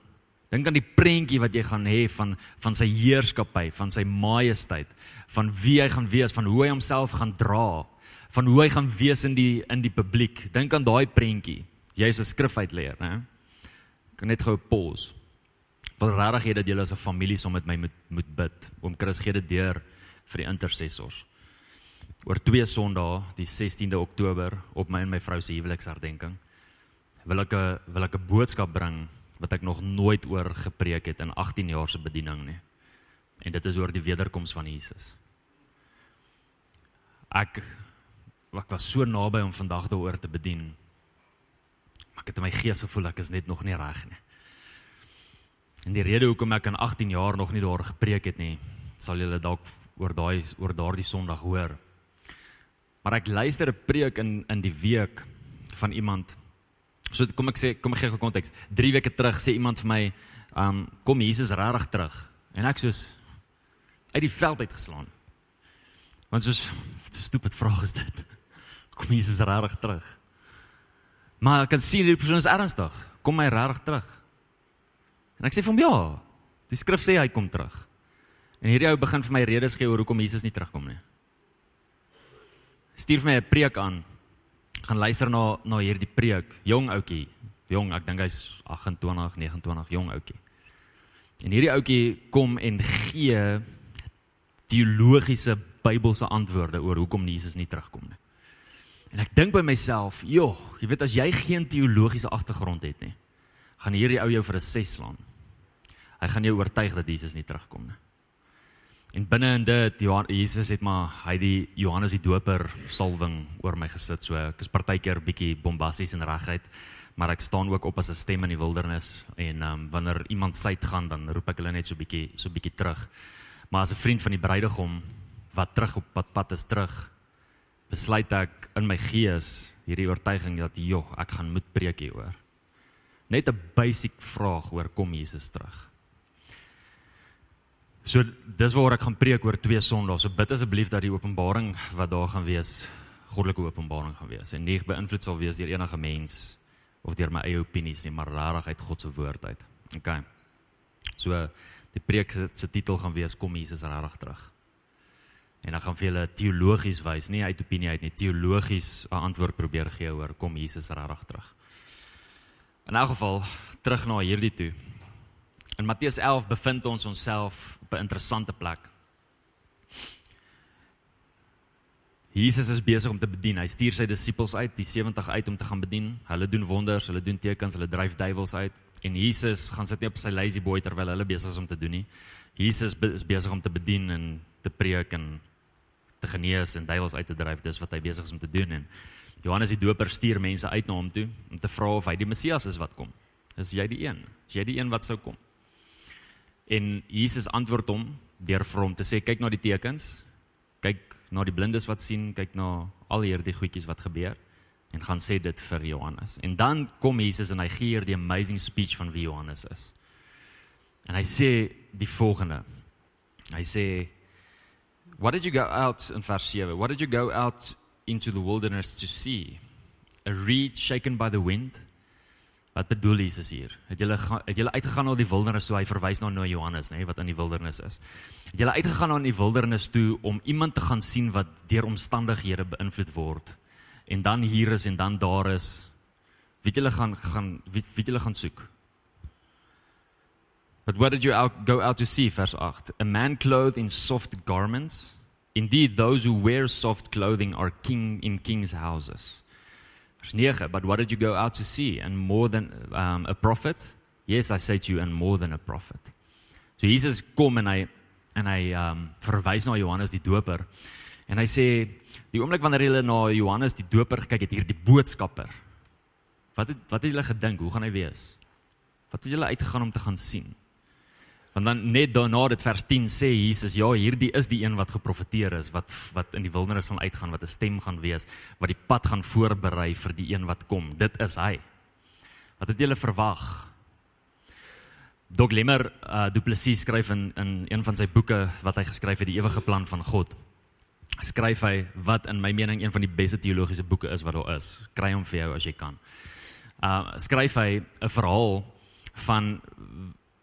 Dink 0.55 0.69
aan 0.69 0.77
die 0.77 0.85
prentjie 0.85 1.41
wat 1.43 1.57
jy 1.57 1.65
gaan 1.67 1.89
hê 1.91 2.05
van 2.13 2.37
van 2.63 2.77
sy 2.79 2.87
heerskappy, 2.87 3.71
van 3.75 3.91
sy 3.91 4.05
majesteit, 4.07 4.89
van 5.35 5.51
wie 5.65 5.81
hy 5.83 5.89
gaan 5.91 6.07
wees, 6.13 6.35
van 6.37 6.47
hoe 6.47 6.63
hy 6.63 6.71
homself 6.71 7.17
gaan 7.19 7.35
dra, 7.35 7.83
van 8.37 8.47
hoe 8.47 8.63
hy 8.63 8.69
gaan 8.71 8.91
wees 9.01 9.25
in 9.27 9.35
die 9.35 9.65
in 9.73 9.83
die 9.83 9.93
publiek. 9.93 10.47
Dink 10.55 10.75
aan 10.75 10.87
daai 10.87 11.07
prentjie. 11.11 11.65
Jy's 11.97 12.21
'n 12.21 12.25
skrifuitleer, 12.25 12.97
né? 13.01 13.25
Kan 14.17 14.29
net 14.29 14.43
gou 14.43 14.57
pause. 14.57 15.15
Wil 15.97 16.13
regtig 16.13 16.45
hê 16.45 16.55
dat 16.59 16.67
julle 16.69 16.83
as 16.83 16.93
'n 16.93 16.97
familie 16.97 17.37
saam 17.37 17.53
met 17.53 17.67
my 17.67 17.77
moet 17.77 17.97
moet 18.09 18.37
bid. 18.37 18.71
Oom 18.83 18.95
Chris 18.97 19.19
gee 19.19 19.33
dit 19.33 19.49
deur 19.49 19.83
vir 20.27 20.39
die 20.39 20.49
intercessors. 20.49 21.25
Oor 22.27 22.39
twee 22.43 22.65
Sondae, 22.65 23.23
die 23.37 23.47
16de 23.47 23.99
Oktober, 23.99 24.59
op 24.75 24.89
my 24.89 25.01
en 25.01 25.11
my 25.11 25.21
vrou 25.21 25.41
se 25.41 25.53
huweliksherdenking, 25.53 26.37
wil 27.25 27.41
ek 27.41 27.53
'n 27.53 27.79
wil 27.87 28.05
ek 28.05 28.15
'n 28.15 28.27
boodskap 28.27 28.73
bring 28.73 29.09
wat 29.41 29.53
ek 29.53 29.63
nog 29.63 29.81
nooit 29.81 30.27
oor 30.27 30.55
gepreek 30.55 31.07
het 31.07 31.21
in 31.21 31.33
18 31.35 31.69
jaar 31.69 31.89
se 31.89 31.99
bediening 31.99 32.47
nie. 32.47 32.61
En 33.45 33.53
dit 33.53 33.67
is 33.67 33.77
oor 33.77 33.93
die 33.93 34.03
wederkoms 34.03 34.53
van 34.53 34.67
Jesus. 34.67 35.17
Ek 37.31 37.63
ek 38.57 38.71
was 38.71 38.91
so 38.91 39.05
naby 39.05 39.41
om 39.41 39.53
vandag 39.53 39.89
daaroor 39.89 40.19
te 40.19 40.29
bedien. 40.29 40.75
Maar 42.15 42.23
ek 42.23 42.27
het 42.27 42.37
in 42.37 42.43
my 42.43 42.51
gees 42.51 42.81
gevoel 42.81 43.07
ek 43.07 43.19
is 43.19 43.31
net 43.31 43.47
nog 43.47 43.65
nie 43.65 43.77
reg 43.77 44.05
nie. 44.09 44.19
En 45.87 45.95
die 45.95 46.03
rede 46.03 46.27
hoekom 46.27 46.51
ek 46.57 46.67
in 46.67 46.77
18 46.83 47.13
jaar 47.15 47.37
nog 47.39 47.53
nie 47.55 47.63
daar 47.63 47.85
gepreek 47.87 48.25
het 48.27 48.41
nie, 48.43 48.57
sal 48.99 49.21
julle 49.23 49.39
dalk 49.39 49.63
oor 50.03 50.13
daai 50.15 50.43
oor 50.59 50.75
daardie 50.75 51.07
Sondag 51.07 51.45
hoor. 51.47 51.77
Maar 53.05 53.21
ek 53.21 53.29
luister 53.31 53.71
'n 53.71 53.85
preek 53.87 54.19
in 54.19 54.45
in 54.49 54.61
die 54.61 54.75
week 54.75 55.23
van 55.79 55.93
iemand. 55.93 56.37
So 57.13 57.27
kom 57.27 57.49
ek 57.49 57.59
sê, 57.59 57.81
kom 57.81 57.93
ek 57.93 57.99
gee 57.99 58.11
'n 58.11 58.19
konteks. 58.19 58.53
3 58.75 58.93
weke 58.93 59.15
terug 59.15 59.39
sê 59.39 59.53
iemand 59.53 59.79
vir 59.79 59.87
my, 59.87 60.13
um 60.57 60.89
kom 61.05 61.21
Jesus 61.21 61.51
regtig 61.51 61.87
terug. 61.91 62.31
En 62.55 62.65
ek 62.65 62.79
soos 62.79 63.15
uit 64.13 64.23
die 64.23 64.31
veld 64.31 64.61
uit 64.61 64.73
geslaan. 64.73 65.07
Want 66.31 66.43
soos 66.43 66.71
'n 66.71 67.13
stupid 67.13 67.55
vraag 67.55 67.83
is 67.83 67.93
dit. 67.93 68.25
Kom 68.97 69.07
Jesus 69.13 69.39
regtig 69.39 69.79
terug? 69.79 70.19
Maar 71.39 71.63
ek 71.63 71.71
kan 71.71 71.79
sien 71.79 72.07
die 72.07 72.17
persoon 72.17 72.37
is 72.37 72.47
ernstig. 72.47 72.93
Kom 73.23 73.39
hy 73.39 73.49
regtig 73.49 73.83
terug? 73.85 74.26
En 75.41 75.49
ek 75.49 75.57
sê 75.57 75.63
vir 75.63 75.73
hom 75.73 75.81
ja. 75.81 75.97
Die 76.71 76.79
skrif 76.79 77.05
sê 77.05 77.19
hy 77.21 77.29
kom 77.29 77.49
terug. 77.53 77.75
En 78.63 78.73
hierdie 78.73 78.89
ou 78.89 78.97
begin 78.99 79.23
vir 79.23 79.33
my 79.37 79.45
redes 79.47 79.77
gee 79.77 79.89
oor 79.89 80.01
hoekom 80.03 80.21
Jesus 80.25 80.45
nie 80.47 80.55
terugkom 80.55 80.89
nie. 80.89 80.99
Stuur 82.97 83.21
vir 83.21 83.31
my 83.31 83.37
'n 83.37 83.49
preek 83.51 83.79
aan. 83.79 84.05
Gaan 84.83 84.99
luister 84.99 85.31
na 85.31 85.59
na 85.65 85.79
hierdie 85.79 86.09
preek. 86.09 86.47
Jong 86.65 86.89
ouetjie. 86.91 87.29
Jong, 87.69 87.93
ek 87.93 88.07
dink 88.07 88.21
hy's 88.21 88.63
28, 88.65 89.37
29, 89.37 89.89
jong 89.91 90.11
ouetjie. 90.11 90.39
En 91.45 91.53
hierdie 91.53 91.73
ouetjie 91.73 92.31
kom 92.31 92.59
en 92.59 92.79
gee 92.81 93.61
teologiese 94.71 95.57
Bybelse 95.87 96.27
antwoorde 96.27 96.81
oor 96.83 96.97
hoekom 96.97 97.29
Jesus 97.29 97.55
nie 97.55 97.67
terugkom 97.67 98.03
nie. 98.09 98.19
En 99.15 99.21
ek 99.23 99.35
dink 99.35 99.53
by 99.55 99.63
myself, 99.63 100.25
joh, 100.27 100.59
jy 100.81 100.89
weet 100.91 101.03
as 101.03 101.15
jy 101.15 101.31
geen 101.33 101.69
teologiese 101.71 102.31
agtergrond 102.35 102.83
het 102.83 102.99
nie, 103.01 103.15
gaan 103.85 103.95
hierdie 103.95 104.19
ou 104.23 104.31
jou 104.31 104.43
vir 104.43 104.57
'n 104.57 104.61
ses 104.61 104.95
slaan. 104.95 105.17
Hy 106.21 106.29
gaan 106.29 106.45
jou 106.45 106.57
oortuig 106.57 106.95
dat 106.95 107.09
Jesus 107.09 107.35
nie 107.35 107.45
terugkom 107.45 107.87
nie. 107.87 107.99
En 109.17 109.25
binne 109.25 109.55
in 109.57 109.65
dit 109.65 110.03
Jesus 110.29 110.69
het 110.69 110.83
maar 110.85 111.09
hy 111.25 111.39
die 111.41 111.69
Johannes 111.75 112.13
die 112.13 112.21
Doper 112.21 112.67
salwing 112.93 113.47
oor 113.65 113.77
my 113.77 113.89
gesit. 113.89 114.23
So 114.23 114.37
ek 114.37 114.61
is 114.61 114.69
partykeer 114.69 115.23
bietjie 115.25 115.55
bombasties 115.57 116.13
en 116.15 116.25
reguit, 116.27 116.65
maar 117.17 117.33
ek 117.33 117.41
staan 117.41 117.71
ook 117.73 117.85
op 117.85 117.99
as 117.99 118.11
'n 118.11 118.15
stem 118.15 118.45
in 118.45 118.51
die 118.51 118.59
wildernis 118.59 119.25
en 119.37 119.63
ehm 119.63 119.73
um, 119.73 119.91
wanneer 119.91 120.25
iemand 120.29 120.57
suid 120.57 120.85
gaan 120.85 121.09
dan 121.09 121.31
roep 121.33 121.49
ek 121.49 121.59
hulle 121.59 121.73
net 121.73 121.87
so 121.87 121.95
bietjie 121.95 122.31
so 122.37 122.51
bietjie 122.51 122.77
terug. 122.77 123.09
Maar 123.71 123.83
as 123.83 123.93
'n 123.93 124.03
vriend 124.03 124.23
van 124.23 124.33
die 124.33 124.41
bruidegom 124.41 125.03
wat 125.55 125.75
terug 125.75 125.97
op 125.97 126.05
pad 126.13 126.33
pad 126.33 126.53
is 126.53 126.65
terug, 126.65 127.11
besluit 127.89 128.33
ek 128.33 128.69
in 128.77 128.87
my 128.87 128.97
gees 128.97 129.73
hierdie 129.87 130.09
oortuiging 130.09 130.59
dat 130.59 130.77
joh, 130.77 131.07
ek 131.19 131.31
gaan 131.31 131.53
moet 131.53 131.73
preek 131.73 132.01
hieroor. 132.01 132.35
Net 133.31 133.49
'n 133.49 133.61
basic 133.75 134.13
vraag 134.19 134.73
oor 134.73 134.89
kom 134.89 135.15
Jesus 135.15 135.51
terug. 135.51 135.91
So 138.07 138.23
dis 138.23 138.75
waar 138.77 138.95
ek 138.95 139.03
gaan 139.03 139.17
preek 139.19 139.45
oor 139.45 139.57
twee 139.59 139.81
Sondae. 139.83 140.21
So 140.23 140.31
bid 140.31 140.53
asseblief 140.55 140.93
dat 140.93 141.03
die 141.03 141.11
openbaring 141.11 141.73
wat 141.99 142.13
daar 142.13 142.29
gaan 142.31 142.45
wees, 142.47 142.85
goddelike 143.35 143.65
openbaring 143.67 144.15
gaan 144.15 144.31
wees 144.31 144.55
en 144.55 144.63
nie 144.63 144.79
beïnvloed 144.87 145.27
sal 145.27 145.35
wees 145.41 145.59
deur 145.59 145.73
enige 145.73 145.99
mens 145.99 146.37
of 147.03 147.17
deur 147.19 147.33
my 147.35 147.43
eie 147.49 147.59
opinies 147.59 148.05
nie, 148.07 148.13
maar 148.15 148.31
regtig 148.31 148.71
uit 148.71 148.85
God 148.87 149.03
se 149.03 149.11
woord 149.11 149.49
uit. 149.51 149.67
OK. 149.99 150.13
So 151.19 151.35
die 151.97 152.03
preek 152.03 152.31
se, 152.31 152.47
se 152.55 152.71
titel 152.71 152.99
gaan 153.03 153.15
wees 153.17 153.35
kom 153.35 153.59
Jesus 153.59 153.83
regtig 153.83 154.17
terug. 154.23 154.47
En 155.67 155.75
dan 155.75 155.83
gaan 155.83 155.99
vir 155.99 156.07
julle 156.07 156.27
teologies 156.39 157.03
wys, 157.03 157.27
nie 157.35 157.43
uit 157.43 157.61
opinie 157.61 157.91
uit 157.91 158.07
nie, 158.07 158.15
teologies 158.15 159.09
'n 159.11 159.19
antwoord 159.19 159.57
probeer 159.57 159.91
gee 159.91 160.15
oor 160.15 160.35
kom 160.39 160.57
Jesus 160.57 160.95
regtig 160.95 161.27
terug. 161.27 161.55
In 162.87 162.95
elk 162.95 163.19
geval 163.19 163.43
terug 163.83 164.07
na 164.07 164.23
hierdie 164.23 164.55
toe. 164.55 164.73
In 165.77 165.85
Matteus 165.85 166.17
11 166.17 166.47
bevind 166.49 166.87
ons 166.87 167.05
onsself 167.07 167.79
op 167.83 167.93
'n 167.93 168.05
interessante 168.09 168.53
plek. 168.53 168.79
Jesus 172.33 172.69
is 172.69 172.85
besig 172.85 173.11
om 173.11 173.19
te 173.19 173.27
bedien. 173.27 173.57
Hy 173.59 173.67
stuur 173.67 173.93
sy 173.93 174.07
disippels 174.07 174.55
uit, 174.55 174.77
die 174.77 174.85
70 174.85 175.29
uit 175.29 175.49
om 175.49 175.57
te 175.57 175.65
gaan 175.65 175.81
bedien. 175.81 176.19
Hulle 176.25 176.49
doen 176.49 176.65
wonders, 176.65 177.07
hulle 177.07 177.23
doen 177.23 177.39
tekens, 177.39 177.73
hulle 177.73 177.89
dryf 177.89 178.15
duiwels 178.15 178.55
uit 178.55 178.73
en 179.03 179.17
Jesus 179.17 179.71
gaan 179.71 179.87
sit 179.87 180.01
nie 180.01 180.09
op 180.09 180.17
sy 180.17 180.31
lazy 180.31 180.61
boy 180.61 180.81
terwyl 180.81 181.09
hulle 181.09 181.25
besig 181.25 181.51
is 181.51 181.57
om 181.57 181.67
te 181.67 181.77
doen 181.77 181.91
nie. 181.91 182.07
Jesus 182.55 182.95
is 183.01 183.25
besig 183.25 183.53
om 183.53 183.61
te 183.61 183.71
bedien 183.71 184.11
en 184.11 184.41
te 184.61 184.71
preek 184.71 185.13
en 185.13 185.41
te 186.21 186.27
genees 186.27 186.75
en 186.77 186.85
duiwels 186.85 187.15
uit 187.15 187.27
te 187.27 187.35
dryf. 187.35 187.61
Dis 187.61 187.79
wat 187.79 187.93
hy 187.93 188.01
besig 188.01 188.25
is 188.25 188.33
om 188.33 188.39
te 188.39 188.51
doen 188.51 188.71
en 188.71 188.87
Johannes 189.43 189.69
die 189.69 189.79
Doper 189.79 190.11
stuur 190.11 190.41
mense 190.41 190.69
uit 190.69 190.87
na 190.87 190.95
hom 190.95 191.11
toe 191.11 191.29
om 191.51 191.59
te 191.59 191.69
vra 191.69 191.97
of 191.97 192.07
hy 192.07 192.17
die 192.17 192.27
Messias 192.27 192.67
is 192.67 192.77
wat 192.77 192.95
kom. 192.95 193.13
Is 193.57 193.71
jy 193.73 193.87
die 193.87 194.05
een? 194.07 194.25
Is 194.49 194.55
jy 194.55 194.65
die 194.65 194.79
een 194.79 194.91
wat 194.91 195.05
sou 195.05 195.17
kom? 195.17 195.37
En 196.67 197.03
Jesus 197.07 197.49
antwoord 197.55 197.89
hom 197.89 198.07
deur 198.39 198.65
vir 198.65 198.83
hom 198.83 198.95
te 198.95 199.07
sê 199.07 199.21
kyk 199.25 199.41
na 199.41 199.51
die 199.53 199.63
tekens. 199.63 200.25
Kyk 200.83 201.15
na 201.31 201.45
die 201.47 201.55
blindes 201.55 201.87
wat 201.91 202.03
sien, 202.03 202.33
kyk 202.35 202.55
na 202.59 202.89
al 203.11 203.27
hierdie 203.27 203.55
goedjies 203.55 203.89
wat 203.91 204.03
gebeur 204.07 204.37
en 204.95 205.03
gaan 205.03 205.21
sê 205.21 205.39
dit 205.43 205.61
vir 205.61 205.85
Johannes. 205.85 206.37
En 206.43 206.57
dan 206.57 206.87
kom 207.03 207.21
Jesus 207.21 207.51
en 207.53 207.61
hy 207.61 207.69
gee 207.69 207.95
hier 207.95 208.07
die 208.07 208.17
amazing 208.17 208.61
speech 208.63 208.97
van 208.97 209.11
wie 209.13 209.27
Johannes 209.27 209.67
is. 209.71 209.91
En 211.11 211.19
hy 211.19 211.25
sê 211.27 211.51
die 211.93 212.09
volgende. 212.09 212.63
Hy 213.55 213.65
sê 213.67 213.87
What 215.19 215.33
did 215.33 215.47
you 215.47 215.53
go 215.53 215.65
out 215.65 216.11
in 216.11 216.23
vers 216.23 216.45
7? 216.51 216.77
What 216.77 216.91
did 216.91 217.01
you 217.01 217.07
go 217.07 217.31
out 217.31 217.75
into 218.07 218.31
the 218.31 218.41
wilderness 218.41 218.99
to 219.01 219.07
see? 219.07 219.59
A 220.27 220.33
reed 220.33 220.77
shaken 220.77 221.17
by 221.17 221.31
the 221.31 221.41
wind? 221.41 221.81
Wat 222.77 222.91
bedoel 222.91 223.23
Jesus 223.25 223.49
hier? 223.51 223.73
Het 223.89 224.03
julle 224.05 224.19
het 224.21 224.57
julle 224.59 224.73
uitgegaan 224.73 225.07
na 225.09 225.15
die 225.17 225.29
wildernis 225.29 225.67
toe 225.67 225.79
hy 225.79 225.87
verwys 225.89 226.21
na 226.21 226.29
nou 226.29 226.45
Johannes, 226.45 226.91
nê, 226.93 227.01
nee, 227.01 227.09
wat 227.09 227.23
in 227.23 227.31
die 227.31 227.37
wildernis 227.39 227.81
is. 227.81 227.97
Het 228.51 228.61
julle 228.61 228.75
uitgegaan 228.77 229.15
na 229.15 229.19
die 229.25 229.33
wildernis 229.37 229.89
toe 229.89 230.19
om 230.21 230.43
iemand 230.45 230.77
te 230.77 230.85
gaan 230.85 231.01
sien 231.01 231.31
wat 231.33 231.49
deur 231.73 231.89
omstandighede 231.89 232.67
beïnvloed 232.77 233.15
word 233.17 233.55
en 234.13 234.23
dan 234.23 234.45
hier 234.45 234.75
is 234.77 234.85
en 234.87 234.99
dan 235.01 235.17
daar 235.19 235.49
is. 235.55 235.89
Wie 236.61 236.69
het 236.69 236.83
julle 236.83 236.93
gaan 236.93 237.17
gaan 237.17 237.49
wie 237.73 237.83
wie 237.95 238.05
julle 238.05 238.21
gaan 238.21 238.37
soek? 238.37 238.61
But 240.85 241.01
what 241.01 241.11
did 241.11 241.25
you 241.25 241.35
out, 241.35 241.53
go 241.65 241.81
out 241.81 241.97
to 241.97 242.05
see 242.05 242.29
verse 242.31 242.55
8? 242.55 242.93
A 243.01 243.05
man 243.05 243.37
clothed 243.37 243.79
in 243.79 243.91
soft 243.91 244.37
garments? 244.45 245.17
Indeed 245.55 245.97
those 245.97 246.29
who 246.29 246.35
wear 246.35 246.69
soft 246.69 247.11
clothing 247.11 247.55
are 247.55 247.73
king 247.83 248.23
in 248.23 248.39
kings 248.39 248.73
houses. 248.73 249.43
Vers 250.21 250.35
9, 250.35 250.69
but 250.71 250.85
what 250.85 250.99
did 250.99 251.11
you 251.11 251.19
go 251.19 251.35
out 251.35 251.55
to 251.55 251.65
see? 251.65 252.01
And 252.01 252.17
more 252.19 252.49
than 252.49 252.73
um, 252.93 253.27
a 253.29 253.35
prophet? 253.35 253.95
Yes, 254.27 254.51
I 254.51 254.59
say 254.59 254.79
to 254.79 254.93
you, 254.93 255.01
and 255.01 255.15
more 255.15 255.39
than 255.39 255.53
a 255.53 255.59
prophet. 255.59 256.01
So 256.77 256.87
Jesus 256.87 257.23
kom 257.37 257.59
en 257.59 257.69
hy 257.71 257.87
en 258.37 258.49
hy 258.51 258.73
um 258.77 259.07
verwys 259.25 259.65
na 259.65 259.79
Johannes 259.81 260.13
die 260.13 260.21
Doper. 260.21 260.67
En 261.31 261.41
hy 261.41 261.47
sê 261.49 261.67
die 262.33 262.43
oomblik 262.43 262.61
wanneer 262.63 262.85
hulle 262.85 263.03
na 263.07 263.31
Johannes 263.33 263.79
die 263.79 263.87
Doper 263.89 264.27
gekyk 264.27 264.45
het 264.45 264.53
hier 264.59 264.67
die 264.69 264.77
boodskapper. 264.77 265.49
Wat 266.59 266.73
het 266.73 266.83
wat 266.93 267.01
het 267.01 267.15
hulle 267.15 267.25
gedink? 267.25 267.63
Hoe 267.65 267.73
gaan 267.73 267.87
hy 267.87 267.93
wees? 267.95 268.29
Wat 269.13 269.23
het 269.25 269.33
julle 269.33 269.49
uitgegaan 269.49 269.89
om 269.89 269.95
te 269.95 270.03
gaan 270.03 270.21
sien? 270.21 270.53
Want 271.57 271.65
dan 271.65 271.79
net 271.89 272.11
daarna 272.13 272.43
dit 272.53 272.61
vers 272.61 272.83
10 272.85 273.07
sê 273.09 273.31
Jesus, 273.33 273.79
ja, 273.81 273.87
hierdie 273.97 274.29
is 274.37 274.51
die 274.51 274.59
een 274.61 274.75
wat 274.77 274.91
geprofeteer 274.93 275.55
is, 275.57 275.71
wat 275.73 275.89
wat 276.13 276.35
in 276.37 276.45
die 276.45 276.53
wildernis 276.53 276.91
gaan 276.93 277.01
uitgaan, 277.01 277.33
wat 277.33 277.43
'n 277.43 277.49
stem 277.49 277.79
gaan 277.81 278.01
wees, 278.01 278.27
wat 278.61 278.69
die 278.69 278.83
pad 278.87 279.07
gaan 279.07 279.23
voorberei 279.25 279.95
vir 279.95 280.13
die 280.13 280.35
een 280.35 280.45
wat 280.45 280.67
kom. 280.67 280.93
Dit 280.99 281.17
is 281.21 281.37
hy. 281.37 281.59
Wat 282.59 282.69
het 282.69 282.79
julle 282.79 282.97
verwag? 282.97 283.73
Doug 285.29 285.51
Lemmer 285.51 285.93
uh, 286.09 286.29
Du 286.29 286.41
Plessis 286.41 286.81
skryf 286.81 287.11
in 287.11 287.33
in 287.37 287.65
een 287.69 287.85
van 287.85 287.97
sy 287.97 288.07
boeke 288.07 288.51
wat 288.63 288.77
hy 288.77 288.85
geskryf 288.85 289.19
het, 289.19 289.29
die 289.29 289.41
ewige 289.41 289.61
plan 289.61 289.87
van 289.87 290.05
God. 290.05 290.37
Skryf 291.21 291.61
hy 291.61 291.87
wat 291.95 292.27
in 292.27 292.41
my 292.41 292.53
mening 292.53 292.83
een 292.83 292.93
van 292.93 293.01
die 293.01 293.15
beste 293.17 293.39
teologiese 293.39 293.85
boeke 293.85 294.09
is 294.09 294.23
wat 294.23 294.35
daar 294.35 294.57
is. 294.57 294.79
Kry 294.93 295.13
hom 295.13 295.25
vir 295.25 295.41
jou 295.41 295.55
as 295.55 295.65
jy 295.65 295.73
kan. 295.73 295.97
Uh 296.83 297.17
skryf 297.17 297.55
hy 297.55 297.81
'n 297.81 298.09
verhaal 298.09 298.65
van 299.15 299.61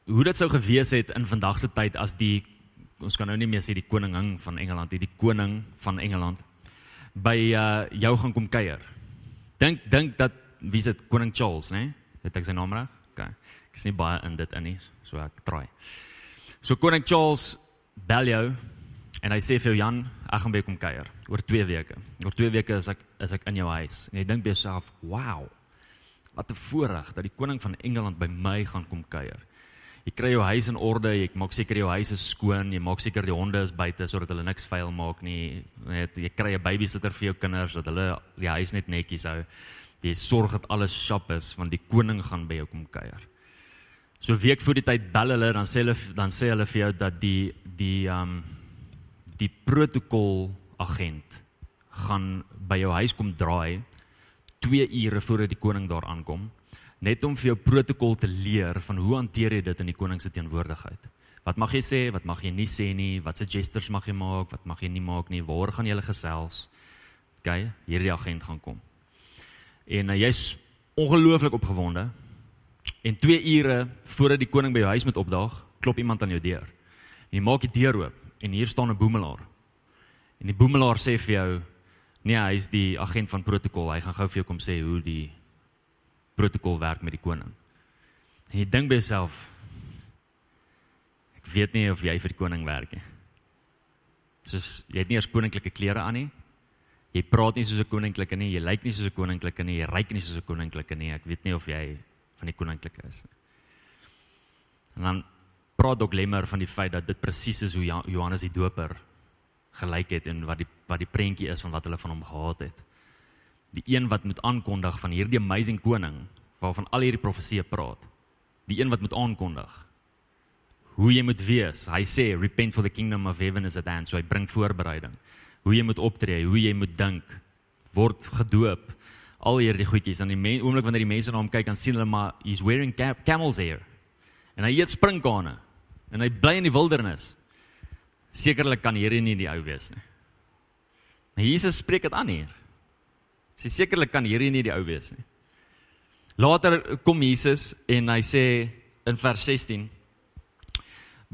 hoe 0.07 0.23
dit 0.27 0.37
sou 0.37 0.49
gewees 0.51 0.91
het 0.91 1.13
in 1.15 1.25
vandag 1.25 1.59
se 1.59 1.69
tyd 1.71 1.95
as 1.99 2.15
die 2.19 2.43
ons 3.03 3.17
kan 3.19 3.27
nou 3.27 3.35
nie 3.39 3.49
meer 3.49 3.63
sê 3.63 3.75
die 3.75 3.85
koningin 3.87 4.37
van 4.39 4.59
Engeland, 4.61 4.91
die, 4.93 5.01
die 5.01 5.11
koning 5.19 5.61
van 5.83 5.99
Engeland 5.99 6.39
by 7.13 7.35
uh 7.53 7.85
jou 7.91 8.13
gaan 8.17 8.33
kom 8.33 8.47
kuier. 8.49 8.81
Dink 9.59 9.83
dink 9.91 10.17
dat 10.17 10.33
wie 10.59 10.79
is 10.79 10.87
dit 10.89 11.01
koning 11.11 11.33
Charles, 11.35 11.71
né? 11.71 11.79
Nee? 11.79 11.93
Het 12.23 12.39
ek 12.39 12.47
sy 12.47 12.55
naam 12.55 12.73
reg? 12.73 12.87
OK. 13.11 13.25
Ek 13.73 13.79
is 13.79 13.85
nie 13.89 13.95
baie 13.97 14.21
in 14.23 14.37
dit 14.39 14.55
in 14.55 14.63
nie, 14.63 14.77
so 15.03 15.19
ek 15.19 15.43
try. 15.47 15.65
So 16.63 16.79
koning 16.79 17.03
Charles 17.03 17.57
bel 18.07 18.31
jou 18.31 18.45
en 19.23 19.35
hy 19.35 19.39
sê 19.43 19.59
vir 19.59 19.73
jou 19.73 19.79
Jan, 19.81 20.03
ek 20.29 20.43
gaan 20.43 20.55
by 20.55 20.63
kom 20.65 20.79
kuier 20.79 21.09
oor 21.29 21.43
2 21.43 21.65
weke. 21.69 21.99
Oor 22.23 22.35
2 22.39 22.53
weke 22.55 22.79
is 22.79 22.89
ek 22.91 23.03
is 23.23 23.35
ek 23.35 23.47
in 23.51 23.59
jou 23.61 23.67
huis. 23.67 24.07
En 24.11 24.21
jy 24.21 24.25
dink 24.27 24.43
by 24.43 24.55
jouself, 24.55 24.91
"Wow. 25.01 25.49
Wat 26.33 26.49
'n 26.49 26.55
voorreg 26.55 27.13
dat 27.13 27.23
die 27.23 27.35
koning 27.35 27.61
van 27.61 27.75
Engeland 27.75 28.17
by 28.17 28.27
my 28.27 28.65
gaan 28.65 28.87
kom 28.87 29.03
kuier." 29.03 29.39
Jy 30.03 30.11
kry 30.11 30.33
jou 30.33 30.43
huis 30.43 30.67
in 30.67 30.75
orde, 30.75 31.13
jy 31.15 31.29
maak 31.39 31.53
seker 31.55 31.79
jou 31.79 31.87
huis 31.87 32.11
is 32.11 32.23
skoon, 32.33 32.73
jy 32.75 32.79
maak 32.83 32.99
seker 32.99 33.23
die 33.23 33.35
honde 33.35 33.61
is 33.63 33.71
buite 33.71 34.03
sodat 34.11 34.33
hulle 34.33 34.43
niks 34.43 34.65
vuil 34.67 34.91
maak 34.91 35.21
nie. 35.23 35.63
Net 35.87 36.17
jy 36.19 36.29
kry 36.35 36.55
'n 36.55 36.63
babysitter 36.63 37.11
vir 37.11 37.27
jou 37.31 37.33
kinders 37.39 37.73
dat 37.79 37.85
hulle 37.85 38.19
die 38.35 38.49
huis 38.49 38.73
net 38.73 38.87
netjies 38.87 39.23
hou. 39.23 39.45
Jy 40.03 40.13
sorg 40.13 40.51
dat 40.51 40.67
alles 40.69 40.91
sharp 40.91 41.31
is 41.31 41.55
want 41.55 41.71
die 41.71 41.79
koning 41.79 42.21
gaan 42.21 42.47
by 42.47 42.55
jou 42.55 42.65
kom 42.65 42.85
kuier. 42.85 43.21
So 44.19 44.35
week 44.35 44.61
voor 44.61 44.73
die 44.73 44.81
tyd 44.87 45.11
bel 45.13 45.31
hulle 45.31 45.53
dan 45.53 45.65
sê 45.65 45.79
hulle 45.83 45.95
dan 46.15 46.29
sê 46.29 46.49
hulle 46.49 46.65
vir 46.65 46.81
jou 46.81 46.91
dat 46.91 47.21
die 47.21 47.53
die 47.63 48.07
um 48.07 48.43
die 49.37 49.49
protokol 49.65 50.51
agent 50.79 51.43
gaan 52.07 52.43
by 52.57 52.77
jou 52.79 52.91
huis 52.91 53.13
kom 53.13 53.33
draai 53.33 53.81
2 54.59 54.87
ure 55.05 55.21
voordat 55.21 55.49
die 55.49 55.59
koning 55.59 55.89
daar 55.89 56.05
aankom 56.07 56.49
net 57.03 57.23
om 57.27 57.35
vir 57.35 57.51
jou 57.51 57.57
protokol 57.59 58.15
te 58.15 58.29
leer 58.29 58.79
van 58.87 59.01
hoe 59.03 59.17
hanteer 59.17 59.57
jy 59.57 59.63
dit 59.65 59.81
in 59.83 59.91
die 59.91 59.97
koning 59.97 60.21
se 60.23 60.31
teenwoordigheid. 60.31 61.09
Wat 61.43 61.59
mag 61.59 61.73
jy 61.75 61.81
sê, 61.83 61.99
wat 62.15 62.23
mag 62.23 62.39
jy 62.45 62.53
nie 62.55 62.69
sê 62.71 62.93
nie, 62.95 63.19
wat 63.23 63.39
se 63.39 63.47
gestures 63.49 63.89
mag 63.91 64.07
jy 64.07 64.15
maak, 64.15 64.53
wat 64.53 64.63
mag 64.69 64.79
jy 64.79 64.87
nie 64.93 65.03
maak 65.03 65.31
nie, 65.33 65.41
waar 65.43 65.73
gaan 65.75 65.89
jy 65.89 65.97
gesels? 65.99 66.67
OK, 67.41 67.49
hierdie 67.91 68.13
agent 68.13 68.45
gaan 68.47 68.61
kom. 68.63 68.79
En 69.83 70.13
uh, 70.13 70.15
jy's 70.15 70.55
ongelooflik 70.95 71.57
opgewonde. 71.59 72.07
En 73.03 73.19
2 73.19 73.41
ure 73.57 73.77
voordat 74.15 74.39
die 74.39 74.47
koning 74.47 74.71
by 74.71 74.85
jou 74.85 74.93
huis 74.95 75.07
moet 75.07 75.19
opdaag, 75.19 75.59
klop 75.83 75.99
iemand 75.99 76.23
aan 76.23 76.31
jou 76.31 76.39
deur. 76.39 76.63
En 77.27 77.39
jy 77.39 77.43
maak 77.43 77.67
die 77.67 77.73
deur 77.81 77.99
oop 78.05 78.19
en 78.43 78.55
hier 78.55 78.67
staan 78.67 78.91
'n 78.91 78.99
boemelaar. 78.99 79.43
En 80.39 80.47
die 80.47 80.55
boemelaar 80.55 80.99
sê 80.99 81.19
vir 81.19 81.35
jou: 81.35 81.61
"Nee, 82.23 82.39
hy's 82.39 82.67
die 82.67 82.99
agent 82.99 83.29
van 83.29 83.43
protokol. 83.43 83.91
Hy 83.91 83.99
gaan 83.99 84.13
gou 84.13 84.27
vir 84.27 84.43
jou 84.43 84.47
kom 84.47 84.59
sê 84.59 84.81
hoe 84.81 85.01
die 85.01 85.31
protokol 86.35 86.79
werk 86.79 87.03
met 87.05 87.15
die 87.15 87.21
koning. 87.21 87.51
En 88.51 88.59
jy 88.59 88.65
dink 88.69 88.89
by 88.89 88.99
jouself 88.99 89.49
ek 91.37 91.49
weet 91.53 91.73
nie 91.73 91.89
of 91.91 92.03
jy 92.05 92.15
vir 92.19 92.33
die 92.33 92.39
koning 92.39 92.63
werk 92.65 92.93
nie. 92.95 93.03
Soos 94.47 94.83
jy 94.91 95.03
het 95.03 95.11
nie 95.11 95.19
eers 95.19 95.29
koninklike 95.31 95.73
klere 95.75 96.03
aan 96.03 96.19
nie. 96.19 96.29
Jy 97.13 97.21
praat 97.29 97.55
nie 97.55 97.65
soos 97.65 97.79
'n 97.79 97.89
koninklike 97.89 98.35
nie, 98.35 98.51
jy 98.53 98.59
lyk 98.59 98.83
nie 98.83 98.91
soos 98.91 99.07
'n 99.07 99.15
koninklike 99.15 99.63
nie, 99.63 99.77
jy 99.79 99.85
ryk 99.85 100.11
nie 100.11 100.21
soos 100.21 100.37
'n 100.37 100.47
koninklike 100.47 100.95
nie. 100.95 101.11
Ek 101.11 101.25
weet 101.25 101.43
nie 101.45 101.53
of 101.53 101.67
jy 101.67 101.97
van 102.39 102.45
die 102.47 102.57
koninklike 102.57 103.07
is 103.07 103.25
nie. 103.25 103.37
En 104.95 105.03
dan 105.03 105.23
praat 105.75 106.01
ook 106.01 106.13
Lemmer 106.13 106.47
van 106.47 106.59
die 106.59 106.67
feit 106.67 106.91
dat 106.91 107.07
dit 107.07 107.19
presies 107.19 107.61
is 107.61 107.75
hoe 107.75 107.85
Johannes 107.85 108.41
die 108.41 108.49
Doper 108.49 108.97
gelyk 109.71 110.09
het 110.09 110.27
en 110.27 110.45
wat 110.45 110.57
die 110.57 110.67
wat 110.87 110.99
die 110.99 111.09
prentjie 111.09 111.49
is 111.49 111.61
van 111.61 111.71
wat 111.71 111.83
hulle 111.83 111.97
van 111.97 112.11
hom 112.11 112.23
gehad 112.23 112.59
het 112.59 112.83
die 113.73 113.83
een 113.89 114.07
wat 114.11 114.23
moet 114.23 114.41
aankondig 114.45 114.99
van 115.01 115.11
hierdie 115.11 115.41
amazing 115.41 115.81
koning 115.81 116.23
waarvan 116.61 116.87
al 116.91 117.05
hierdie 117.05 117.21
profeseë 117.21 117.65
praat. 117.67 117.99
Die 118.69 118.79
een 118.79 118.93
wat 118.93 119.01
moet 119.01 119.15
aankondig 119.17 119.71
hoe 120.99 121.13
jy 121.13 121.23
moet 121.25 121.41
wees. 121.45 121.85
Hy 121.89 122.03
sê 122.07 122.33
repent 122.37 122.75
for 122.75 122.85
the 122.85 122.91
kingdom 122.91 123.27
of 123.29 123.41
heaven 123.41 123.65
is 123.65 123.77
at 123.79 123.89
hand. 123.89 124.09
So 124.09 124.17
hy 124.17 124.23
bring 124.27 124.45
voorbereiding. 124.49 125.13
Hoe 125.65 125.75
jy 125.75 125.85
moet 125.87 126.01
optree, 126.03 126.43
hoe 126.45 126.59
jy 126.59 126.73
moet 126.77 126.93
dink, 126.99 127.23
word 127.95 128.25
gedoop. 128.39 128.91
Al 129.43 129.59
hierdie 129.63 129.87
goedjies 129.87 130.21
aan 130.23 130.31
die 130.31 130.59
oomblik 130.61 130.85
wanneer 130.85 131.03
die 131.03 131.09
mense 131.09 131.31
na 131.31 131.41
hom 131.41 131.51
kyk, 131.51 131.67
dan 131.67 131.79
sien 131.79 131.97
hulle 131.97 132.07
maar 132.07 132.33
he's 132.45 132.63
wearing 132.63 132.93
camel's 132.95 133.59
hair. 133.59 133.81
En 134.55 134.67
hy 134.67 134.75
eet 134.77 134.93
sprinkane. 134.93 135.57
En 136.13 136.21
hy 136.21 136.29
bly 136.29 136.59
in 136.59 136.67
die 136.67 136.73
wildernis. 136.73 137.33
Sekerlik 138.33 138.83
kan 138.83 138.97
hierdie 138.97 139.21
nie 139.23 139.37
die 139.37 139.49
ou 139.49 139.59
wees 139.65 139.91
nie. 139.93 140.03
Maar 141.33 141.47
Jesus 141.47 141.79
spreek 141.81 142.05
dit 142.05 142.13
aan 142.13 142.29
hier. 142.29 142.51
Sy 143.57 143.69
sekerlik 143.69 144.11
kan 144.11 144.25
hierdie 144.25 144.51
nie 144.51 144.63
die 144.65 144.73
ou 144.73 144.83
wees 144.87 145.11
nie. 145.13 145.23
Later 146.37 146.79
kom 147.05 147.21
Jesus 147.21 147.73
en 147.87 148.09
hy 148.09 148.21
sê 148.25 148.45
in 149.05 149.19
vers 149.19 149.43
16 149.45 149.89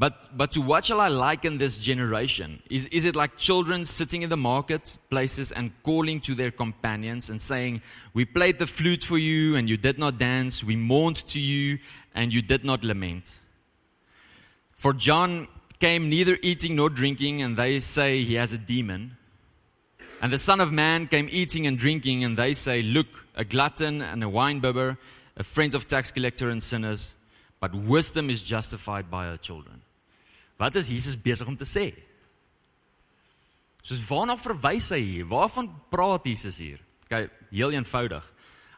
But 0.00 0.34
but 0.34 0.52
to 0.52 0.62
what 0.62 0.86
shall 0.86 0.98
I 0.98 1.08
liken 1.08 1.58
this 1.58 1.76
generation? 1.76 2.62
Is 2.70 2.86
is 2.86 3.04
it 3.04 3.16
like 3.16 3.36
children 3.36 3.84
sitting 3.84 4.22
in 4.22 4.30
the 4.30 4.36
market 4.36 4.96
places 5.10 5.52
and 5.52 5.72
calling 5.82 6.20
to 6.20 6.34
their 6.34 6.50
companions 6.50 7.28
and 7.28 7.38
saying, 7.38 7.82
"We 8.14 8.24
played 8.24 8.58
the 8.58 8.66
flute 8.66 9.04
for 9.04 9.18
you 9.18 9.56
and 9.56 9.68
you 9.68 9.76
did 9.76 9.98
not 9.98 10.16
dance; 10.16 10.64
we 10.64 10.74
mourned 10.74 11.16
to 11.26 11.38
you 11.38 11.80
and 12.14 12.32
you 12.32 12.40
did 12.40 12.64
not 12.64 12.82
lament." 12.82 13.40
For 14.74 14.94
John 14.94 15.48
came 15.80 16.08
neither 16.08 16.38
eating 16.40 16.76
nor 16.76 16.88
drinking 16.88 17.42
and 17.42 17.58
they 17.58 17.78
say 17.80 18.24
he 18.24 18.36
has 18.36 18.54
a 18.54 18.58
demon. 18.58 19.18
And 20.20 20.30
the 20.30 20.38
Son 20.38 20.60
of 20.60 20.70
Man 20.70 21.06
came 21.06 21.28
eating 21.30 21.66
and 21.66 21.78
drinking, 21.78 22.24
and 22.24 22.36
they 22.36 22.52
say, 22.52 22.82
Look, 22.82 23.06
a 23.34 23.44
glutton 23.44 24.02
and 24.02 24.22
a 24.22 24.26
winebibber, 24.26 24.98
a 25.36 25.42
friend 25.42 25.74
of 25.74 25.88
tax 25.88 26.10
collector 26.10 26.50
and 26.50 26.62
sinners, 26.62 27.14
but 27.58 27.74
wisdom 27.74 28.28
is 28.28 28.42
justified 28.42 29.10
by 29.10 29.26
her 29.26 29.38
children. 29.38 29.80
Wat 30.58 30.76
is 30.76 30.88
Jesus 30.88 31.16
besig 31.16 31.48
om 31.48 31.56
te 31.56 31.64
sê? 31.64 31.94
Soos 33.82 34.02
waarna 34.04 34.36
verwys 34.36 34.90
hy 34.92 35.00
hier? 35.00 35.24
Waarvan 35.24 35.70
praat 35.88 36.28
Jesus 36.28 36.58
hier? 36.60 36.82
Kyk, 37.08 37.32
heel 37.48 37.72
eenvoudig. 37.72 38.26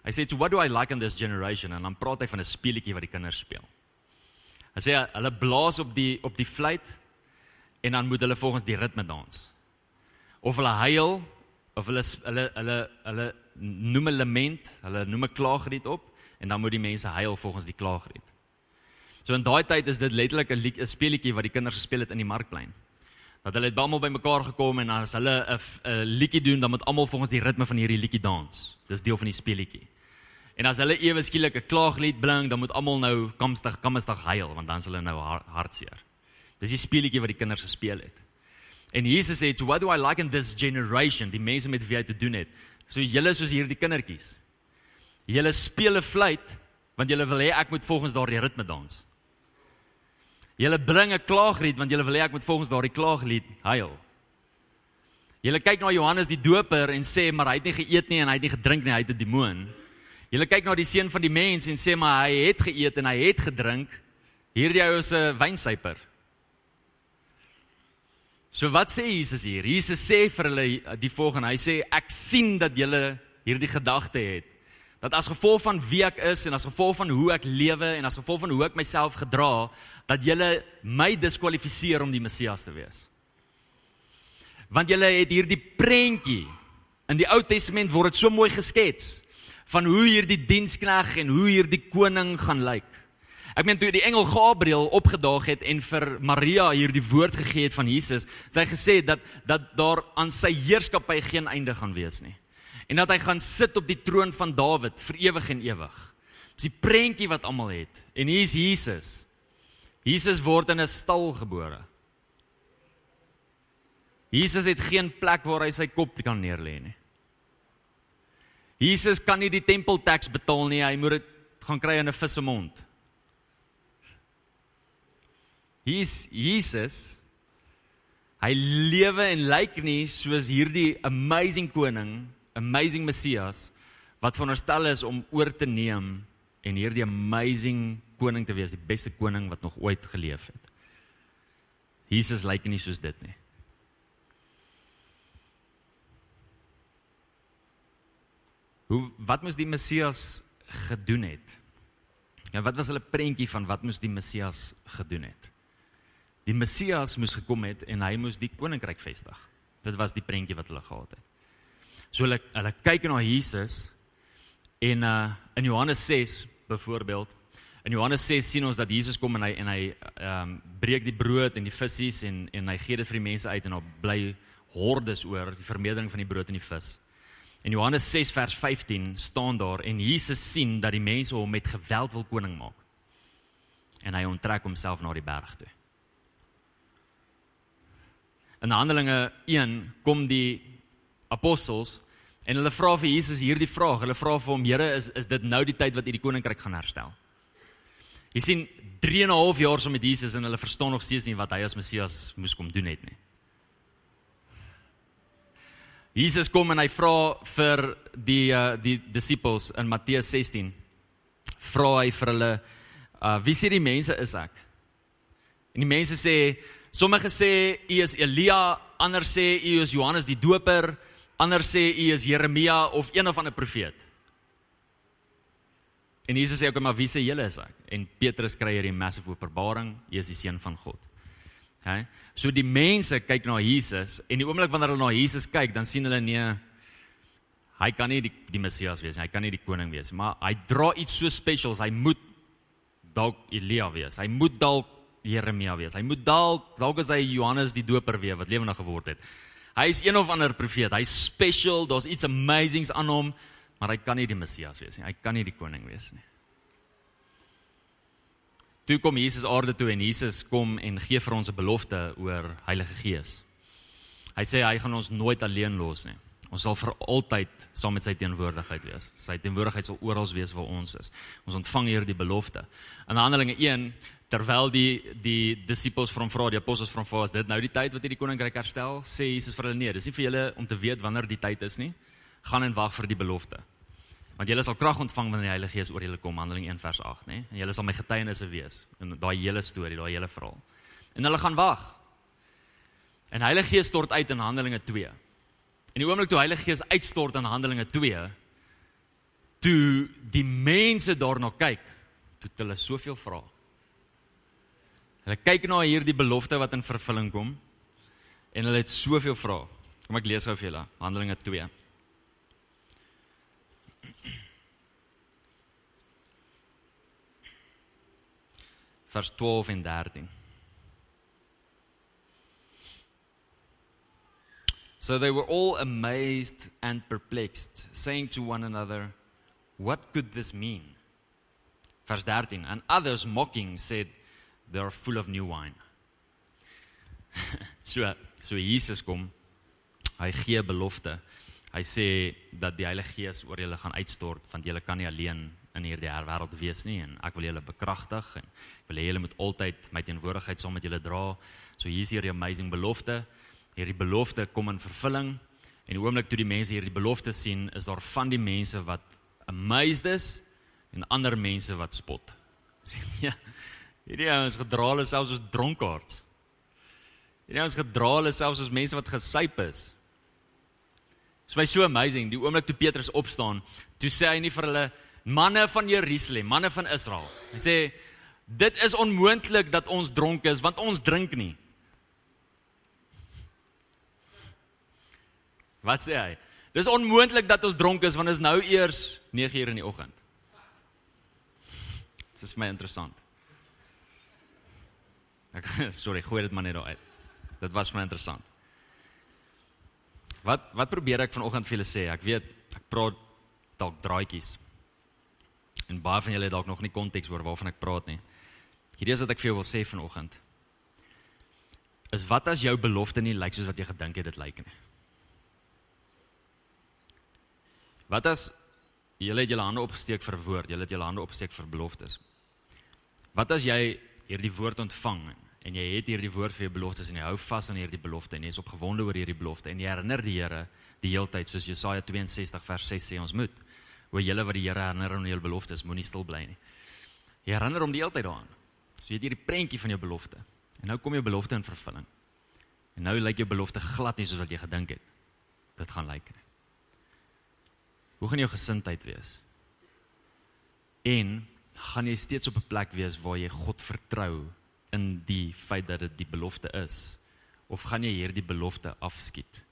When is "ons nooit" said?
264.95-265.43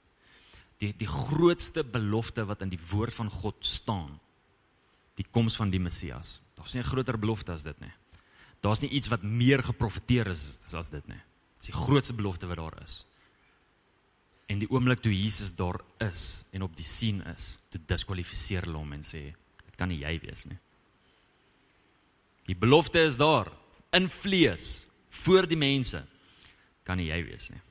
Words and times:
Die 0.81 0.93
die 0.97 1.09
grootste 1.09 1.83
belofte 1.85 2.45
wat 2.49 2.63
in 2.65 2.71
die 2.73 2.81
woord 2.91 3.13
van 3.13 3.29
God 3.29 3.59
staan, 3.65 4.19
die 5.19 5.27
koms 5.29 5.55
van 5.59 5.69
die 5.69 5.79
Messias. 5.79 6.39
Daar's 6.57 6.73
nie 6.73 6.81
'n 6.81 6.89
groter 6.89 7.17
belofte 7.17 7.53
as 7.53 7.63
dit 7.63 7.79
nie. 7.79 7.93
Daar's 8.61 8.81
nie 8.81 8.89
iets 8.89 9.09
wat 9.09 9.23
meer 9.23 9.63
geprofeteer 9.63 10.27
is 10.27 10.59
as 10.73 10.89
dit 10.89 11.07
nie. 11.07 11.21
Dis 11.57 11.69
die 11.69 11.77
grootste 11.77 12.13
belofte 12.13 12.47
wat 12.47 12.57
daar 12.57 12.81
is. 12.83 13.05
En 14.47 14.59
die 14.59 14.69
oomblik 14.69 14.99
toe 14.99 15.13
Jesus 15.13 15.53
daar 15.55 15.79
is 15.99 16.43
en 16.51 16.61
op 16.61 16.75
die 16.75 16.85
sien 16.85 17.21
is, 17.21 17.59
toe 17.69 17.81
diskwalifiseer 17.87 18.65
hulle 18.67 18.77
hom 18.77 18.93
en 18.93 19.03
sê 19.03 19.33
dit 19.65 19.75
kan 19.77 19.87
nie 19.87 20.01
jy 20.01 20.19
wees 20.19 20.45
nie. 20.45 20.57
Die 22.49 22.55
belofte 22.55 22.99
is 22.99 23.17
daar 23.17 23.51
in 23.95 24.09
vlees 24.09 24.87
voor 25.11 25.47
die 25.47 25.59
mense 25.59 26.03
kan 26.83 26.97
nie 26.97 27.09
jy 27.11 27.21
wees 27.25 27.49
nie. 27.51 27.61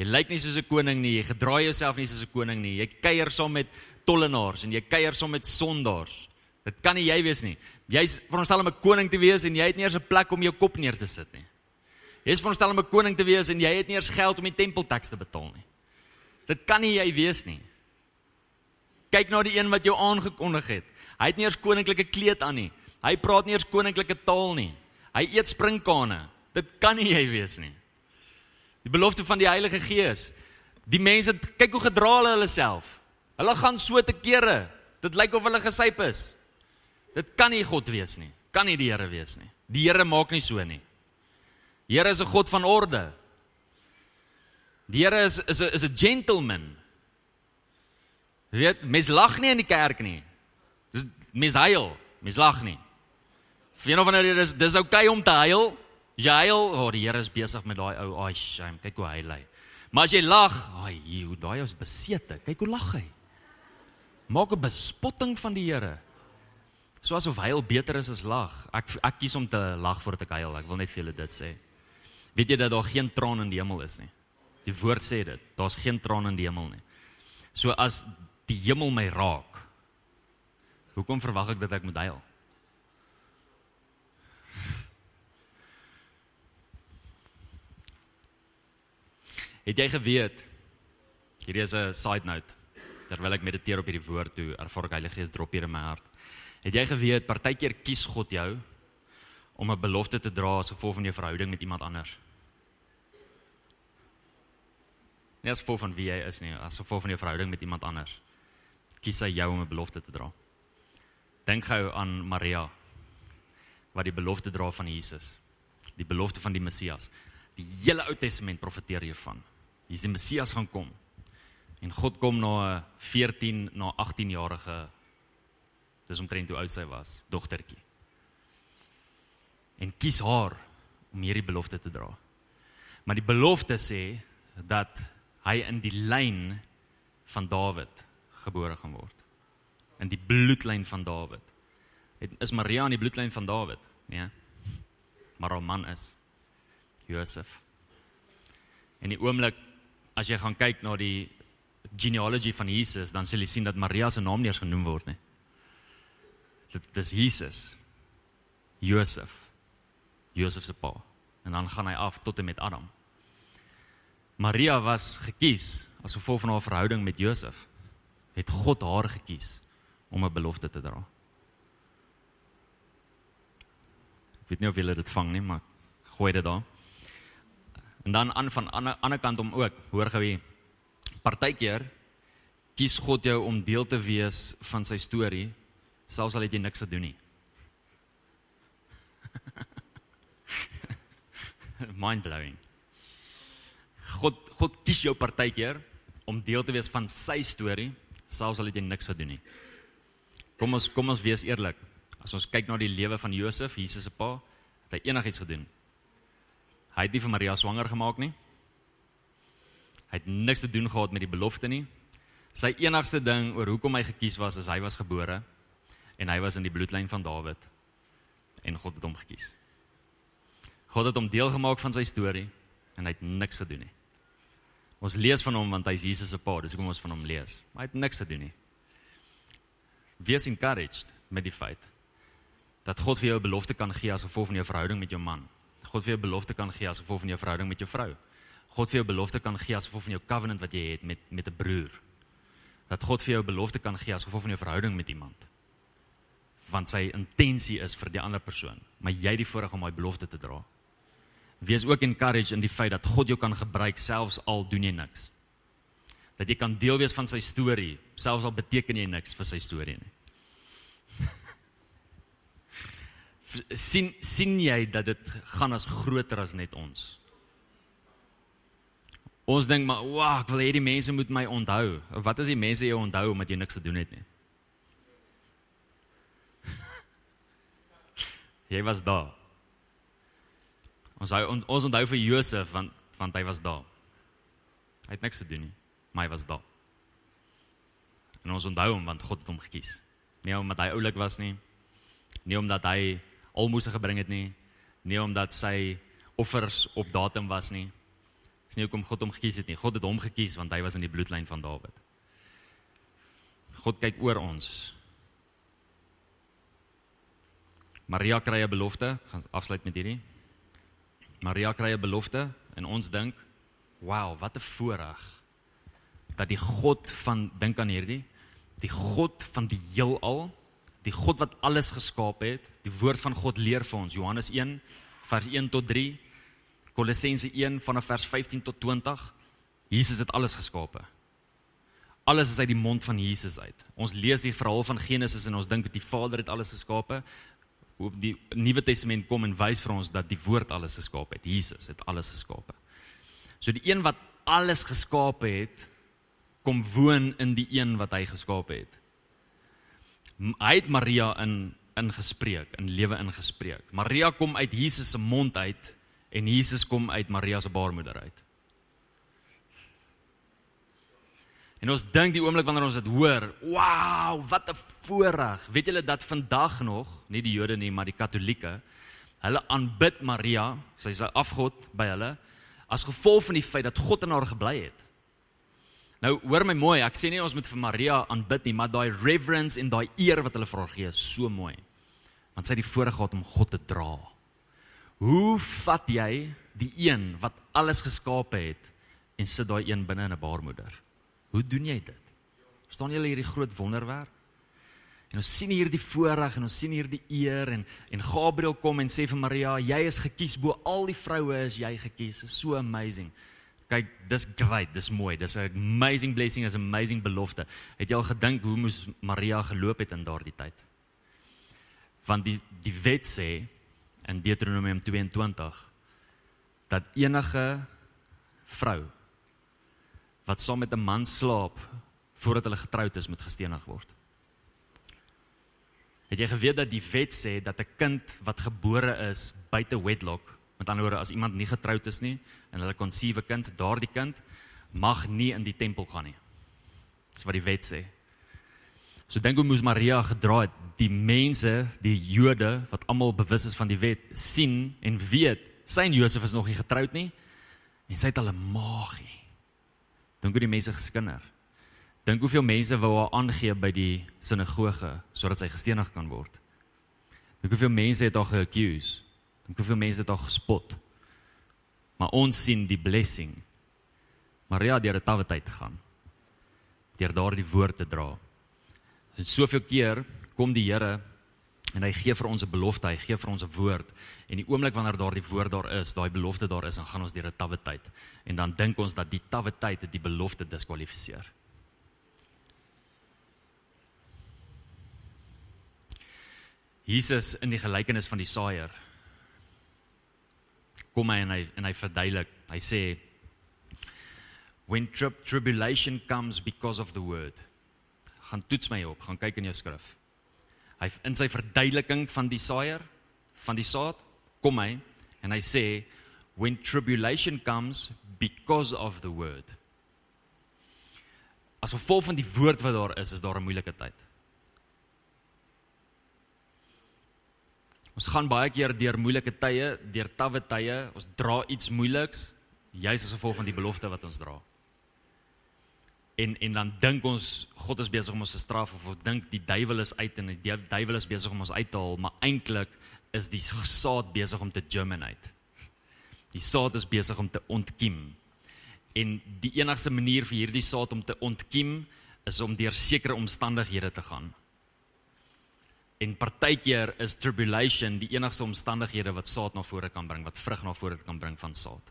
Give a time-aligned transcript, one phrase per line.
[0.00, 2.76] Jy lyk nie soos 'n koning nie, jy gedra jouself nie soos 'n koning nie.
[2.78, 3.66] Jy kuier saam met
[4.06, 6.28] tollenaars en jy kuier saam met sondaars.
[6.64, 7.56] Dit kan nie jy wees nie.
[7.88, 10.42] Jy's veronderstel om 'n koning te wees en jy het nie eers 'n plek om
[10.42, 11.44] jou kop neer te sit nie.
[12.24, 14.54] Jy's veronderstel om 'n koning te wees en jy het nie eers geld om die
[14.54, 15.64] tempeltaks te betaal nie.
[16.46, 17.60] Dit kan nie jy wees nie.
[19.10, 20.84] Kyk na die een wat jou aangekondig het.
[21.18, 22.72] Hy het nie eers koninklike kleed aan nie.
[23.02, 24.74] Hy praat nie eers koninklike taal nie.
[25.14, 26.28] Hy eet sprinkane.
[26.54, 27.74] Dit kan nie jy wees nie.
[28.82, 30.30] Die belofte van die Heilige Gees.
[30.90, 32.96] Die mense kyk hoe gedra hulle hulle self.
[33.38, 34.64] Hulle gaan so te kere.
[35.04, 36.30] Dit lyk of hulle gesyp is.
[37.14, 38.30] Dit kan nie God wees nie.
[38.54, 39.48] Kan nie die Here wees nie.
[39.70, 40.80] Die Here maak nie so nie.
[41.88, 43.12] Die Here is 'n God van orde.
[44.88, 46.76] Die Here is is 'n is 'n gentleman.
[48.50, 50.22] Jy weet, mens lag nie in die kerk nie.
[50.92, 52.78] Dis mens huil, mens lag nie.
[53.74, 55.76] Vir een of ander rede is dis oukei okay om te huil.
[56.18, 59.22] Huil, o, oh, die Here is besig met daai ou, ai shame, kyk hoe hy
[59.22, 59.40] ly.
[59.90, 62.38] Maar as jy lag, ai, hoe daai is besete.
[62.44, 63.04] Kyk hoe lag hy.
[64.28, 65.98] Maak 'n bespotting van die Here.
[67.02, 68.52] So asof huil beter is as lag.
[68.72, 70.56] Ek ek kies om te lag voordat ek huil.
[70.56, 71.56] Ek wil net vir julle dit sê.
[72.36, 74.08] Weet jy dat daar geen traan in die hemel is nie?
[74.66, 75.40] Die woord sê dit.
[75.56, 76.82] Daar's geen traan in die hemel nie.
[77.54, 78.04] So as
[78.46, 79.58] die hemel my raak,
[80.94, 82.20] hoekom verwag ek dat ek moet huil?
[89.70, 90.40] Het jy geweet
[91.46, 92.54] hierdie is 'n side note
[93.06, 95.78] terwyl ek mediteer op hierdie woord toe ervaar ek Heilige Gees drop hier in my
[95.78, 96.02] hart.
[96.62, 98.58] Het jy geweet partykeer kies God jou
[99.54, 102.18] om 'n belofte te dra as gevolg van jou verhouding met iemand anders?
[105.42, 107.84] Nie as gevolg van wie jy is nie, as gevolg van jou verhouding met iemand
[107.84, 108.20] anders.
[109.00, 110.32] Kies hy jou om 'n belofte te dra.
[111.46, 112.68] Dink gou aan Maria
[113.92, 115.38] wat die belofte dra van Jesus.
[115.96, 117.08] Die belofte van die Messias.
[117.54, 119.42] Die hele Ou Testament profeteer hiervan.
[119.90, 120.86] Hier's die Messias gaan kom.
[121.82, 124.88] En God kom na 'n 14 na 18 jarige
[126.06, 127.78] dis omtrent hoe oud sy was, dogtertjie.
[129.78, 130.56] En kies haar
[131.14, 132.08] om hierdie belofte te dra.
[133.04, 134.20] Maar die belofte sê
[134.54, 135.02] dat
[135.46, 136.60] hy in die lyn
[137.32, 138.04] van Dawid
[138.44, 139.16] gebore gaan word.
[140.02, 141.42] In die bloedlyn van Dawid.
[142.18, 143.80] Het, is Maria in die bloedlyn van Dawid?
[144.06, 144.28] Nee.
[145.38, 146.10] Maar haar man is
[147.06, 147.48] Josef.
[149.00, 149.56] En die oomblik
[150.20, 151.28] as jy gaan kyk na die
[151.96, 155.08] genealogy van Jesus, dan sal jy sien dat Maria se naam nie eens genoem word
[155.08, 155.16] nie.
[156.70, 157.60] Dit is Jesus.
[158.80, 159.32] Josef.
[160.38, 160.92] Josef se pa.
[161.44, 162.86] En dan gaan hy af tot en met Adam.
[164.40, 167.66] Maria was gekies as gevolg van haar verhouding met Josef.
[168.36, 169.60] Het God haar gekies
[170.08, 171.04] om 'n belofte te dra.
[174.40, 175.60] Ek weet nie of julle dit vang nie, maar
[176.16, 176.62] gooi dit daar.
[178.04, 180.40] En dan aan van ander ander kant om ook, hoor gou hier.
[181.22, 181.84] Partykeer
[182.74, 185.52] kies God jou om deel te wees van sy storie,
[186.08, 187.16] selfs al het jy niks te doen nie.
[192.04, 192.56] Mind blowing.
[194.20, 195.80] God God kies jou partykeer
[196.28, 197.92] om deel te wees van sy storie,
[198.28, 199.42] selfs al het jy niks te doen nie.
[200.60, 201.76] Kom ons kom ons wees eerlik.
[202.20, 204.34] As ons kyk na die lewe van Josef, Jesus se pa,
[204.84, 205.64] het hy enigiets gedoen.
[206.96, 208.32] Hy het nie vir Maria swanger gemaak nie.
[210.10, 211.84] Hy het niks te doen gehad met die belofte nie.
[212.52, 215.42] Sy enigste ding oor hoekom hy gekies was is hy was gebore
[216.20, 217.68] en hy was in die bloedlyn van Dawid
[218.66, 219.52] en God het hom gekies.
[220.90, 222.48] God het hom deel gemaak van sy storie
[222.98, 223.92] en hy het niks te doen nie.
[225.00, 227.60] Ons lees van hom want hy's Jesus se pa, dis hoekom ons van hom lees.
[227.72, 228.52] Maar hy het niks te doen nie.
[230.20, 231.80] Wees encouraged met die feit
[232.84, 235.20] dat God vir jou 'n belofte kan gee as gevolg van jou verhouding met jou
[235.20, 235.48] man.
[235.90, 238.10] God vir jou belofte kan gee as gevolg van jou verhouding met jou vrou.
[238.76, 241.18] God vir jou belofte kan gee as gevolg van jou covenant wat jy het met
[241.30, 241.90] met 'n broer.
[242.88, 245.46] Dat God vir jou belofte kan gee as gevolg van jou verhouding met iemand.
[246.70, 249.92] Want sy intensie is vir die ander persoon, maar jy het die voorreg om daai
[249.92, 250.64] belofte te dra.
[251.58, 254.90] Wees ook encouraged in die feit dat God jou kan gebruik selfs al doen jy
[254.90, 255.30] niks.
[256.38, 259.58] Dat jy kan deel wees van sy storie, selfs al beteken jy niks vir sy
[259.58, 260.12] storie nie.
[263.74, 267.18] Sien sien jy dat dit gaan as groter as net ons.
[269.50, 272.56] Ons dink maar, "Wag, ek wil hê die mense moet my onthou." Wat as die
[272.56, 274.24] mense jou onthou omdat jy niks gedoen het nie?
[278.68, 279.34] jy was daar.
[281.18, 283.84] Ons hou ons, ons onthou vir Josef want want hy was daar.
[285.06, 285.72] Hy het niks gedoen nie,
[286.12, 286.62] maar hy was daar.
[288.44, 290.00] En ons onthou hom want God het hom gekies.
[290.42, 291.56] Nie omdat hy oulik was nie,
[292.44, 293.20] nie omdat hy
[293.60, 294.48] almoses gebring het nie,
[295.04, 295.98] nie omdat sy
[296.40, 297.88] offers op datum was nie.
[298.68, 299.76] Dis nie hoekom God hom gekies het nie.
[299.76, 301.96] God het hom gekies want hy was in die bloedlyn van Dawid.
[303.80, 304.92] God kyk oor ons.
[308.10, 310.20] Maria kry 'n belofte, ek gaan afsluit met hierdie.
[311.40, 313.34] Maria kry 'n belofte en ons dink,
[314.00, 315.42] "Wow, wat 'n voorreg
[316.36, 318.24] dat die God van dink aan hierdie,
[318.80, 320.50] die God van die heelal
[321.06, 324.78] die God wat alles geskaap het, die woord van God leer vir ons Johannes 1
[325.30, 326.18] vers 1 tot 3,
[326.96, 329.20] Kolossense 1 vanaf vers 15 tot 20.
[329.94, 331.04] Jesus het alles geskape.
[332.28, 333.86] Alles is uit die mond van Jesus uit.
[333.94, 337.22] Ons lees die verhaal van Genesis en ons dink dat die Vader het alles geskape.
[338.00, 341.46] Op die Nuwe Testament kom en wys vir ons dat die woord alles geskaap het.
[341.46, 342.76] Jesus het alles geskape.
[343.62, 344.18] So die een wat
[344.50, 345.88] alles geskape het,
[346.66, 348.99] kom woon in die een wat hy geskape het
[350.40, 353.82] hy het Maria in ingespreek, in lewe ingespreek.
[353.92, 355.90] Maria kom uit Jesus se mond uit
[356.30, 358.38] en Jesus kom uit Maria se baarmoeder uit.
[361.80, 364.76] En ons dink die oomblik wanneer ons dit hoor, wow, wat 'n
[365.08, 365.66] voorreg.
[365.72, 368.80] Weet julle dat vandag nog, nie die Jode nie, maar die Katolieke,
[369.40, 372.36] hulle aanbid Maria, sy's 'n afgod by hulle,
[372.88, 375.09] as gevolg van die feit dat God in haar gebly het.
[376.20, 379.08] Nou hoor my mooi, ek sê nie ons moet vir Maria aanbid nie, maar daai
[379.22, 381.72] reverence en daai eer wat hulle vir haar gee, is so mooi.
[382.52, 384.18] Want sy het die voorreg gehad om God te dra.
[385.24, 385.54] Hoe
[385.84, 388.90] vat jy die een wat alles geskape het
[389.40, 390.92] en sit daai een binne in 'n baarmoeder?
[391.56, 392.24] Hoe doen jy dit?
[392.86, 394.28] Verstaan julle hierdie groot wonderwerk?
[395.32, 398.74] En ons sien hier die voorreg en ons sien hier die eer en en Gabriël
[398.74, 402.42] kom en sê vir Maria, jy is gekies bo al die vroue is jy gekies.
[402.42, 403.32] Is so amazing
[403.90, 405.36] kyk, dis great, dis mooi.
[405.36, 407.66] Dis 'n amazing blessing, is 'n amazing belofte.
[407.98, 410.74] Het jy al gedink hoe moes Maria geloop het in daardie tyd?
[412.24, 413.66] Want die die wet sê
[414.28, 415.90] in Deuteronomium 22
[416.88, 417.86] dat enige
[418.64, 419.04] vrou
[420.44, 421.78] wat saam met 'n man slaap
[422.34, 424.14] voordat hulle getroud is, moet gestenig word.
[426.28, 430.60] Het jy geweet dat die wet sê dat 'n kind wat gebore is buite wedlock
[430.80, 432.38] Met ander woorde, as iemand nie getroud is nie
[432.70, 434.38] en hulle konsiewe kind, daardie kind
[434.90, 436.36] mag nie in die tempel gaan nie.
[437.34, 438.04] Dis wat die wet sê.
[439.30, 443.78] So dink hoe moes Maria gedra het die mense, die Jode wat almal bewus is
[443.78, 447.28] van die wet, sien en weet sy en Josef is nog nie getroud nie
[448.10, 449.38] en sy het hulle maagie.
[450.42, 451.42] Dink hoe die mense geskinder.
[452.26, 456.52] Dink hoeveel mense wou haar aangee by die sinagoge sodat sy gestenig kan word.
[457.62, 459.20] Dink hoeveel mense het haar geaccuse
[459.70, 460.96] En hoeveel mense het al gespot.
[462.20, 463.54] Maar ons sien die blessing.
[464.68, 465.98] Maria ja, deur 'n tawwe tyd gegaan.
[467.16, 468.38] Deur daardie woord te dra.
[469.36, 471.20] En soveel keer kom die Here
[471.94, 474.12] en hy gee vir ons 'n belofte, hy gee vir ons 'n woord.
[474.48, 477.32] En die oomblik wanneer daardie woord daar is, daai belofte daar is, dan gaan ons
[477.32, 478.10] deur 'n tawwe tyd.
[478.44, 481.52] En dan dink ons dat die tawwe tyd die belofte diskwalifiseer.
[487.04, 488.90] Jesus in die gelykenis van die saaier
[491.14, 492.48] kom hy en hy en hy verduidelik.
[492.70, 493.02] Hy sê
[494.90, 497.54] when tri tribulation comes because of the word.
[498.50, 500.14] Gaan toets my op, gaan kyk in jou skrif.
[501.00, 503.04] Hy in sy verduideliking van die saaier
[503.66, 504.18] van die saad
[504.64, 504.96] kom hy
[505.44, 505.84] en hy sê
[506.60, 508.08] when tribulation comes
[508.38, 509.76] because of the word.
[511.80, 514.16] As gevolg van die woord wat daar is, is daar 'n moeilike tyd.
[518.20, 522.50] Ons gaan baie keer deur moeilike tye, deur tawwe tye, ons dra iets moeiliks,
[522.92, 524.58] juis as gevolg van die belofte wat ons dra.
[526.36, 527.46] En en dan dink ons
[527.86, 530.52] God is besig om ons te straf of ons dink die duiwel is uit en
[530.52, 532.92] die duiwel is besig om ons uit te haal, maar eintlik
[533.32, 535.56] is die saad besig om te germinate.
[536.52, 538.34] Die saad is besig om te ontkiem.
[539.16, 542.02] En die enigste manier vir hierdie saad om te ontkiem
[542.44, 544.52] is om deur sekere omstandighede te gaan.
[546.20, 550.82] En partykeer is tribulation die enigste omstandighede wat saad na vore kan bring, wat vrug
[550.84, 552.10] na vore kan bring van saad.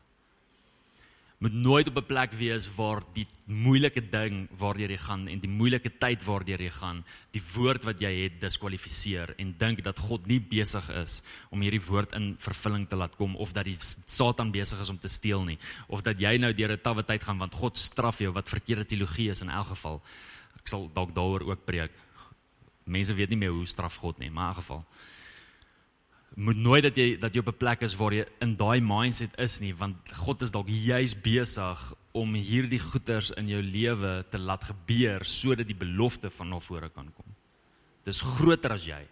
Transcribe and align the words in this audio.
Moet 1.39 1.53
nooit 1.53 1.87
op 1.87 1.97
'n 1.97 2.05
plek 2.05 2.33
wees 2.33 2.65
waar 2.75 3.03
die 3.13 3.27
moeilike 3.45 4.01
ding 4.01 4.49
waardeur 4.57 4.89
jy 4.89 4.97
gaan 4.97 5.27
en 5.27 5.39
die 5.39 5.49
moeilike 5.49 5.91
tyd 5.99 6.25
waardeur 6.25 6.61
jy 6.61 6.69
gaan, 6.69 7.05
die 7.31 7.43
woord 7.53 7.83
wat 7.83 8.01
jy 8.01 8.23
het 8.23 8.41
diskwalifiseer 8.41 9.35
en 9.37 9.55
dink 9.57 9.83
dat 9.83 9.99
God 9.99 10.27
nie 10.27 10.39
besig 10.39 10.89
is 10.89 11.21
om 11.51 11.61
hierdie 11.61 11.85
woord 11.85 12.13
in 12.13 12.35
vervulling 12.39 12.89
te 12.89 12.95
laat 12.95 13.15
kom 13.15 13.35
of 13.35 13.53
dat 13.53 13.65
die 13.65 13.77
Satan 14.07 14.51
besig 14.51 14.79
is 14.79 14.89
om 14.89 14.97
te 14.97 15.07
steel 15.07 15.43
nie 15.43 15.59
of 15.87 16.01
dat 16.01 16.19
jy 16.19 16.37
nou 16.37 16.53
deur 16.53 16.71
'n 16.71 16.81
tawwe 16.81 17.03
tyd 17.03 17.23
gaan 17.23 17.37
want 17.37 17.53
God 17.53 17.77
straf 17.77 18.19
jou 18.19 18.33
wat 18.33 18.49
verkeerde 18.49 18.85
teologie 18.85 19.29
is 19.29 19.41
in 19.41 19.49
elk 19.49 19.67
geval. 19.67 20.01
Ek 20.59 20.67
sal 20.67 20.89
dalk 20.93 21.13
daaroor 21.13 21.41
ook 21.45 21.65
preek 21.65 21.91
mense 22.89 23.13
weet 23.15 23.29
nie 23.29 23.39
meer 23.45 23.55
hoe 23.55 23.65
straf 23.67 23.99
God 24.01 24.19
nie, 24.19 24.31
maar 24.33 24.53
in 24.53 24.61
geval 24.61 24.83
moet 26.39 26.59
nooit 26.61 26.83
dat 26.85 26.97
jy 26.97 27.17
dat 27.19 27.33
jy 27.33 27.41
op 27.41 27.49
'n 27.51 27.57
plek 27.57 27.81
is 27.81 27.95
waar 27.95 28.13
jy 28.13 28.25
in 28.41 28.55
daai 28.55 28.79
mindset 28.81 29.33
is 29.39 29.59
nie, 29.59 29.73
want 29.73 29.97
God 30.13 30.41
is 30.41 30.51
dalk 30.51 30.67
juis 30.67 31.13
besig 31.13 31.93
om 32.13 32.33
hierdie 32.33 32.79
goeters 32.79 33.31
in 33.31 33.47
jou 33.47 33.61
lewe 33.61 34.25
te 34.29 34.37
laat 34.37 34.63
gebeur 34.63 35.25
sodat 35.25 35.67
die 35.67 35.75
belofte 35.75 36.29
van 36.29 36.49
na 36.49 36.59
vore 36.59 36.89
kan 36.89 37.11
kom. 37.13 37.35
Dis 38.05 38.21
groter 38.21 38.71
as 38.71 38.85
jy. 38.85 39.07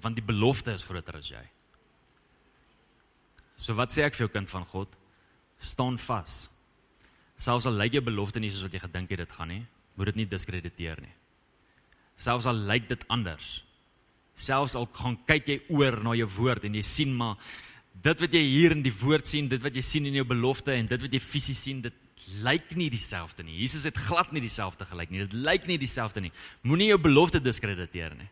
Want 0.00 0.16
die 0.16 0.24
belofte 0.24 0.72
is 0.72 0.84
groter 0.84 1.16
as 1.16 1.28
jy. 1.28 1.44
So 3.56 3.74
wat 3.74 3.92
sê 3.92 4.04
ek 4.04 4.14
vir 4.14 4.26
jou 4.26 4.32
kind 4.32 4.48
van 4.48 4.64
God? 4.64 4.96
Staan 5.58 5.98
vas. 5.98 6.50
Selfs 7.36 7.66
al 7.66 7.76
lyk 7.76 7.92
jou 7.92 8.02
belofte 8.02 8.40
nie 8.40 8.50
soos 8.50 8.62
wat 8.62 8.72
jy 8.72 8.80
gedink 8.80 9.10
het 9.10 9.18
dit 9.18 9.32
gaan 9.32 9.48
nie, 9.48 9.66
moet 9.96 10.06
dit 10.06 10.16
nie 10.16 10.26
diskrediteer 10.26 11.00
nie 11.00 11.19
selfs 12.20 12.48
al 12.50 12.60
lyk 12.68 12.88
dit 12.90 13.04
anders. 13.08 13.60
Selfs 14.36 14.76
al 14.78 14.88
gaan 14.96 15.16
kyk 15.28 15.48
jy 15.48 15.58
oor 15.72 15.98
na 16.04 16.14
jou 16.18 16.28
woord 16.36 16.66
en 16.68 16.76
jy 16.76 16.84
sien 16.84 17.12
maar 17.16 17.40
dit 18.00 18.22
wat 18.24 18.34
jy 18.36 18.42
hier 18.44 18.74
in 18.76 18.84
die 18.84 18.94
woord 18.94 19.28
sien, 19.28 19.48
dit 19.50 19.60
wat 19.60 19.74
jy 19.76 19.82
sien 19.84 20.06
in 20.08 20.20
jou 20.20 20.26
belofte 20.28 20.72
en 20.72 20.88
dit 20.88 21.02
wat 21.04 21.16
jy 21.16 21.20
fisies 21.20 21.60
sien, 21.66 21.82
dit 21.84 21.96
lyk 22.44 22.74
nie 22.78 22.88
dieselfde 22.92 23.44
nie. 23.44 23.58
Jesus 23.60 23.86
het 23.88 23.98
glad 23.98 24.30
nie 24.32 24.42
dieselfde 24.44 24.86
gelyk 24.88 25.10
nie. 25.10 25.24
Dit 25.24 25.34
lyk 25.34 25.66
nie 25.68 25.78
dieselfde 25.80 26.22
nie. 26.22 26.32
Moenie 26.62 26.92
jou 26.92 27.00
belofte 27.02 27.40
diskrediteer 27.42 28.14
nie. 28.16 28.28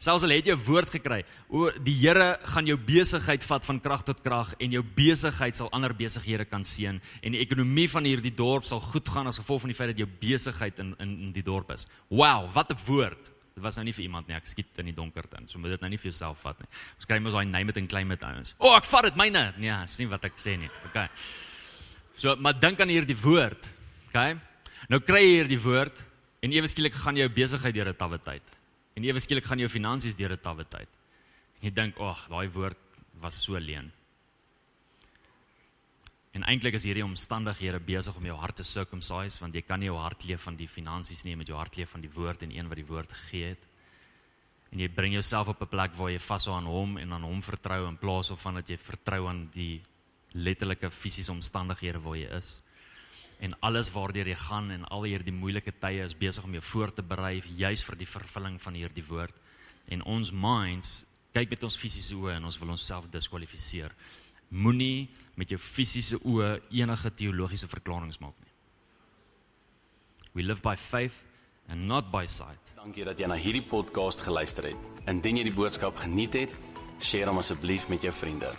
Selfs 0.00 0.24
al 0.24 0.32
het 0.32 0.46
jy 0.48 0.54
'n 0.56 0.64
woord 0.64 0.88
gekry, 0.88 1.24
o 1.50 1.70
die 1.70 1.92
Here 1.92 2.38
gaan 2.40 2.66
jou 2.66 2.76
besigheid 2.78 3.44
vat 3.44 3.64
van 3.64 3.80
krag 3.80 4.02
tot 4.02 4.22
krag 4.22 4.54
en 4.58 4.72
jou 4.72 4.82
besigheid 4.82 5.54
sal 5.54 5.68
ander 5.72 5.92
besighede 5.92 6.48
kan 6.48 6.64
seën 6.64 7.00
en 7.22 7.32
die 7.32 7.40
ekonomie 7.40 7.86
van 7.86 8.04
hierdie 8.04 8.34
dorp 8.34 8.64
sal 8.64 8.80
goed 8.80 9.06
gaan 9.06 9.26
as 9.26 9.36
gevolg 9.36 9.60
van 9.60 9.68
die 9.68 9.76
feit 9.76 9.88
dat 9.88 9.98
jou 9.98 10.08
besigheid 10.08 10.78
in 10.78 10.96
in, 11.00 11.20
in 11.20 11.32
die 11.32 11.42
dorp 11.42 11.70
is. 11.70 11.86
Wow, 12.08 12.50
wat 12.54 12.70
'n 12.70 12.78
woord. 12.86 13.30
Dit 13.54 13.62
was 13.62 13.76
nou 13.76 13.84
nie 13.84 13.92
vir 13.92 14.04
iemand 14.04 14.26
nie. 14.26 14.36
Ek 14.36 14.46
skiet 14.46 14.78
in 14.78 14.86
die 14.86 14.94
donkerte 14.94 15.36
in. 15.36 15.48
So 15.48 15.58
moet 15.58 15.70
dit 15.70 15.80
nou 15.80 15.90
nie 15.90 15.98
vir 15.98 16.10
jouself 16.10 16.38
vat 16.40 16.58
nie. 16.60 16.68
Ons 16.96 17.04
kry 17.04 17.18
mos 17.18 17.34
daai 17.34 17.44
name 17.44 17.68
it 17.68 17.76
en 17.76 17.86
claim 17.86 18.10
it 18.12 18.22
ouens. 18.22 18.54
O, 18.58 18.68
oh, 18.68 18.76
ek 18.76 18.84
vat 18.84 19.02
dit 19.02 19.16
myne. 19.16 19.54
Nee, 19.58 19.86
dis 19.86 19.98
nie 19.98 20.06
wat 20.06 20.24
ek 20.24 20.38
sê 20.38 20.56
nie. 20.58 20.70
Okay. 20.86 21.08
So, 22.16 22.36
maar 22.36 22.54
dink 22.58 22.80
aan 22.80 22.88
hierdie 22.88 23.20
woord. 23.20 23.68
Okay? 24.08 24.38
Nou 24.88 25.00
kry 25.00 25.20
jy 25.20 25.42
hierdie 25.42 25.60
woord 25.60 26.04
en 26.40 26.52
ewe 26.52 26.66
skielik 26.66 26.94
gaan 26.94 27.16
jou 27.16 27.28
besigheid 27.28 27.74
deur 27.74 27.88
'n 27.88 27.94
tawwe 27.94 28.18
tyd. 28.18 28.59
En 28.94 29.04
ewe 29.04 29.20
skielik 29.20 29.46
gaan 29.46 29.58
jou 29.58 29.68
finansies 29.68 30.16
deur 30.16 30.32
'n 30.32 30.42
tawwe 30.42 30.64
tyd. 30.64 30.88
En 31.60 31.68
jy 31.68 31.70
dink, 31.70 31.98
"Ag, 31.98 32.28
daai 32.28 32.48
woord 32.48 32.78
was 33.20 33.42
so 33.42 33.58
leen." 33.58 33.92
En 36.32 36.44
eintlik 36.44 36.74
is 36.74 36.84
hierdie 36.84 37.04
omstandighede 37.04 37.80
besig 37.80 38.16
om 38.16 38.24
jou 38.24 38.36
hart 38.36 38.56
te 38.56 38.62
circumcise 38.62 39.40
want 39.40 39.54
jy 39.54 39.62
kan 39.62 39.80
nie 39.80 39.86
jou 39.86 39.98
hart 39.98 40.24
leef 40.24 40.42
van 40.42 40.56
die 40.56 40.68
finansies 40.68 41.24
nie, 41.24 41.36
met 41.36 41.46
jou 41.46 41.56
hart 41.58 41.76
leef 41.76 41.90
van 41.90 42.00
die 42.00 42.12
woord 42.14 42.42
en 42.42 42.50
een 42.50 42.68
wat 42.68 42.76
die 42.76 42.86
woord 42.86 43.12
gegee 43.12 43.44
het. 43.44 43.66
En 44.70 44.78
jy 44.78 44.88
bring 44.88 45.12
jouself 45.12 45.48
op 45.48 45.62
'n 45.62 45.66
plek 45.66 45.94
waar 45.94 46.10
jy 46.10 46.18
vashou 46.18 46.56
aan 46.56 46.66
hom 46.66 46.98
en 46.98 47.12
aan 47.12 47.22
hom 47.22 47.42
vertrou 47.42 47.88
in 47.88 47.98
plaas 47.98 48.30
van 48.30 48.54
dat 48.54 48.68
jy 48.68 48.76
vertrou 48.76 49.28
aan 49.28 49.50
die 49.52 49.82
letterlike 50.32 50.90
fisiese 50.90 51.32
omstandighede 51.32 51.98
waar 51.98 52.16
jy 52.16 52.28
is 52.36 52.62
en 53.40 53.54
alles 53.64 53.88
waardeur 53.94 54.28
jy 54.28 54.36
gaan 54.36 54.70
en 54.74 54.84
al 54.92 55.06
hierdie 55.08 55.32
moeilike 55.32 55.72
tye 55.80 56.04
is 56.04 56.16
besig 56.16 56.44
om 56.44 56.56
jou 56.58 56.62
voor 56.72 56.92
te 56.92 57.02
berei 57.02 57.40
juis 57.56 57.82
vir 57.86 57.96
die 57.96 58.08
vervulling 58.08 58.58
van 58.60 58.76
hierdie 58.76 59.04
woord. 59.08 59.36
En 59.88 60.04
ons 60.04 60.32
minds 60.32 60.90
kyk 61.32 61.54
met 61.54 61.64
ons 61.64 61.78
fisiese 61.78 62.16
oë 62.18 62.36
en 62.36 62.48
ons 62.50 62.58
wil 62.60 62.74
onsself 62.76 63.08
diskwalifiseer. 63.12 63.94
Moenie 64.50 65.08
met 65.40 65.50
jou 65.50 65.60
fisiese 65.62 66.18
oë 66.20 66.56
enige 66.82 67.12
teologiese 67.16 67.70
verklaringe 67.70 68.18
maak 68.20 68.36
nie. 68.44 68.54
We 70.34 70.42
live 70.42 70.62
by 70.62 70.76
faith 70.76 71.24
and 71.68 71.88
not 71.88 72.10
by 72.12 72.26
sight. 72.26 72.74
Dankie 72.76 73.06
dat 73.06 73.18
jy 73.18 73.30
na 73.30 73.38
hierdie 73.40 73.64
podcast 73.64 74.20
geluister 74.26 74.68
het. 74.68 74.90
Indien 75.08 75.40
jy 75.40 75.48
die 75.48 75.56
boodskap 75.56 75.96
geniet 76.02 76.36
het, 76.36 76.60
deel 77.00 77.30
hom 77.30 77.40
asseblief 77.40 77.88
met 77.88 78.04
jou 78.04 78.12
vriende. 78.12 78.52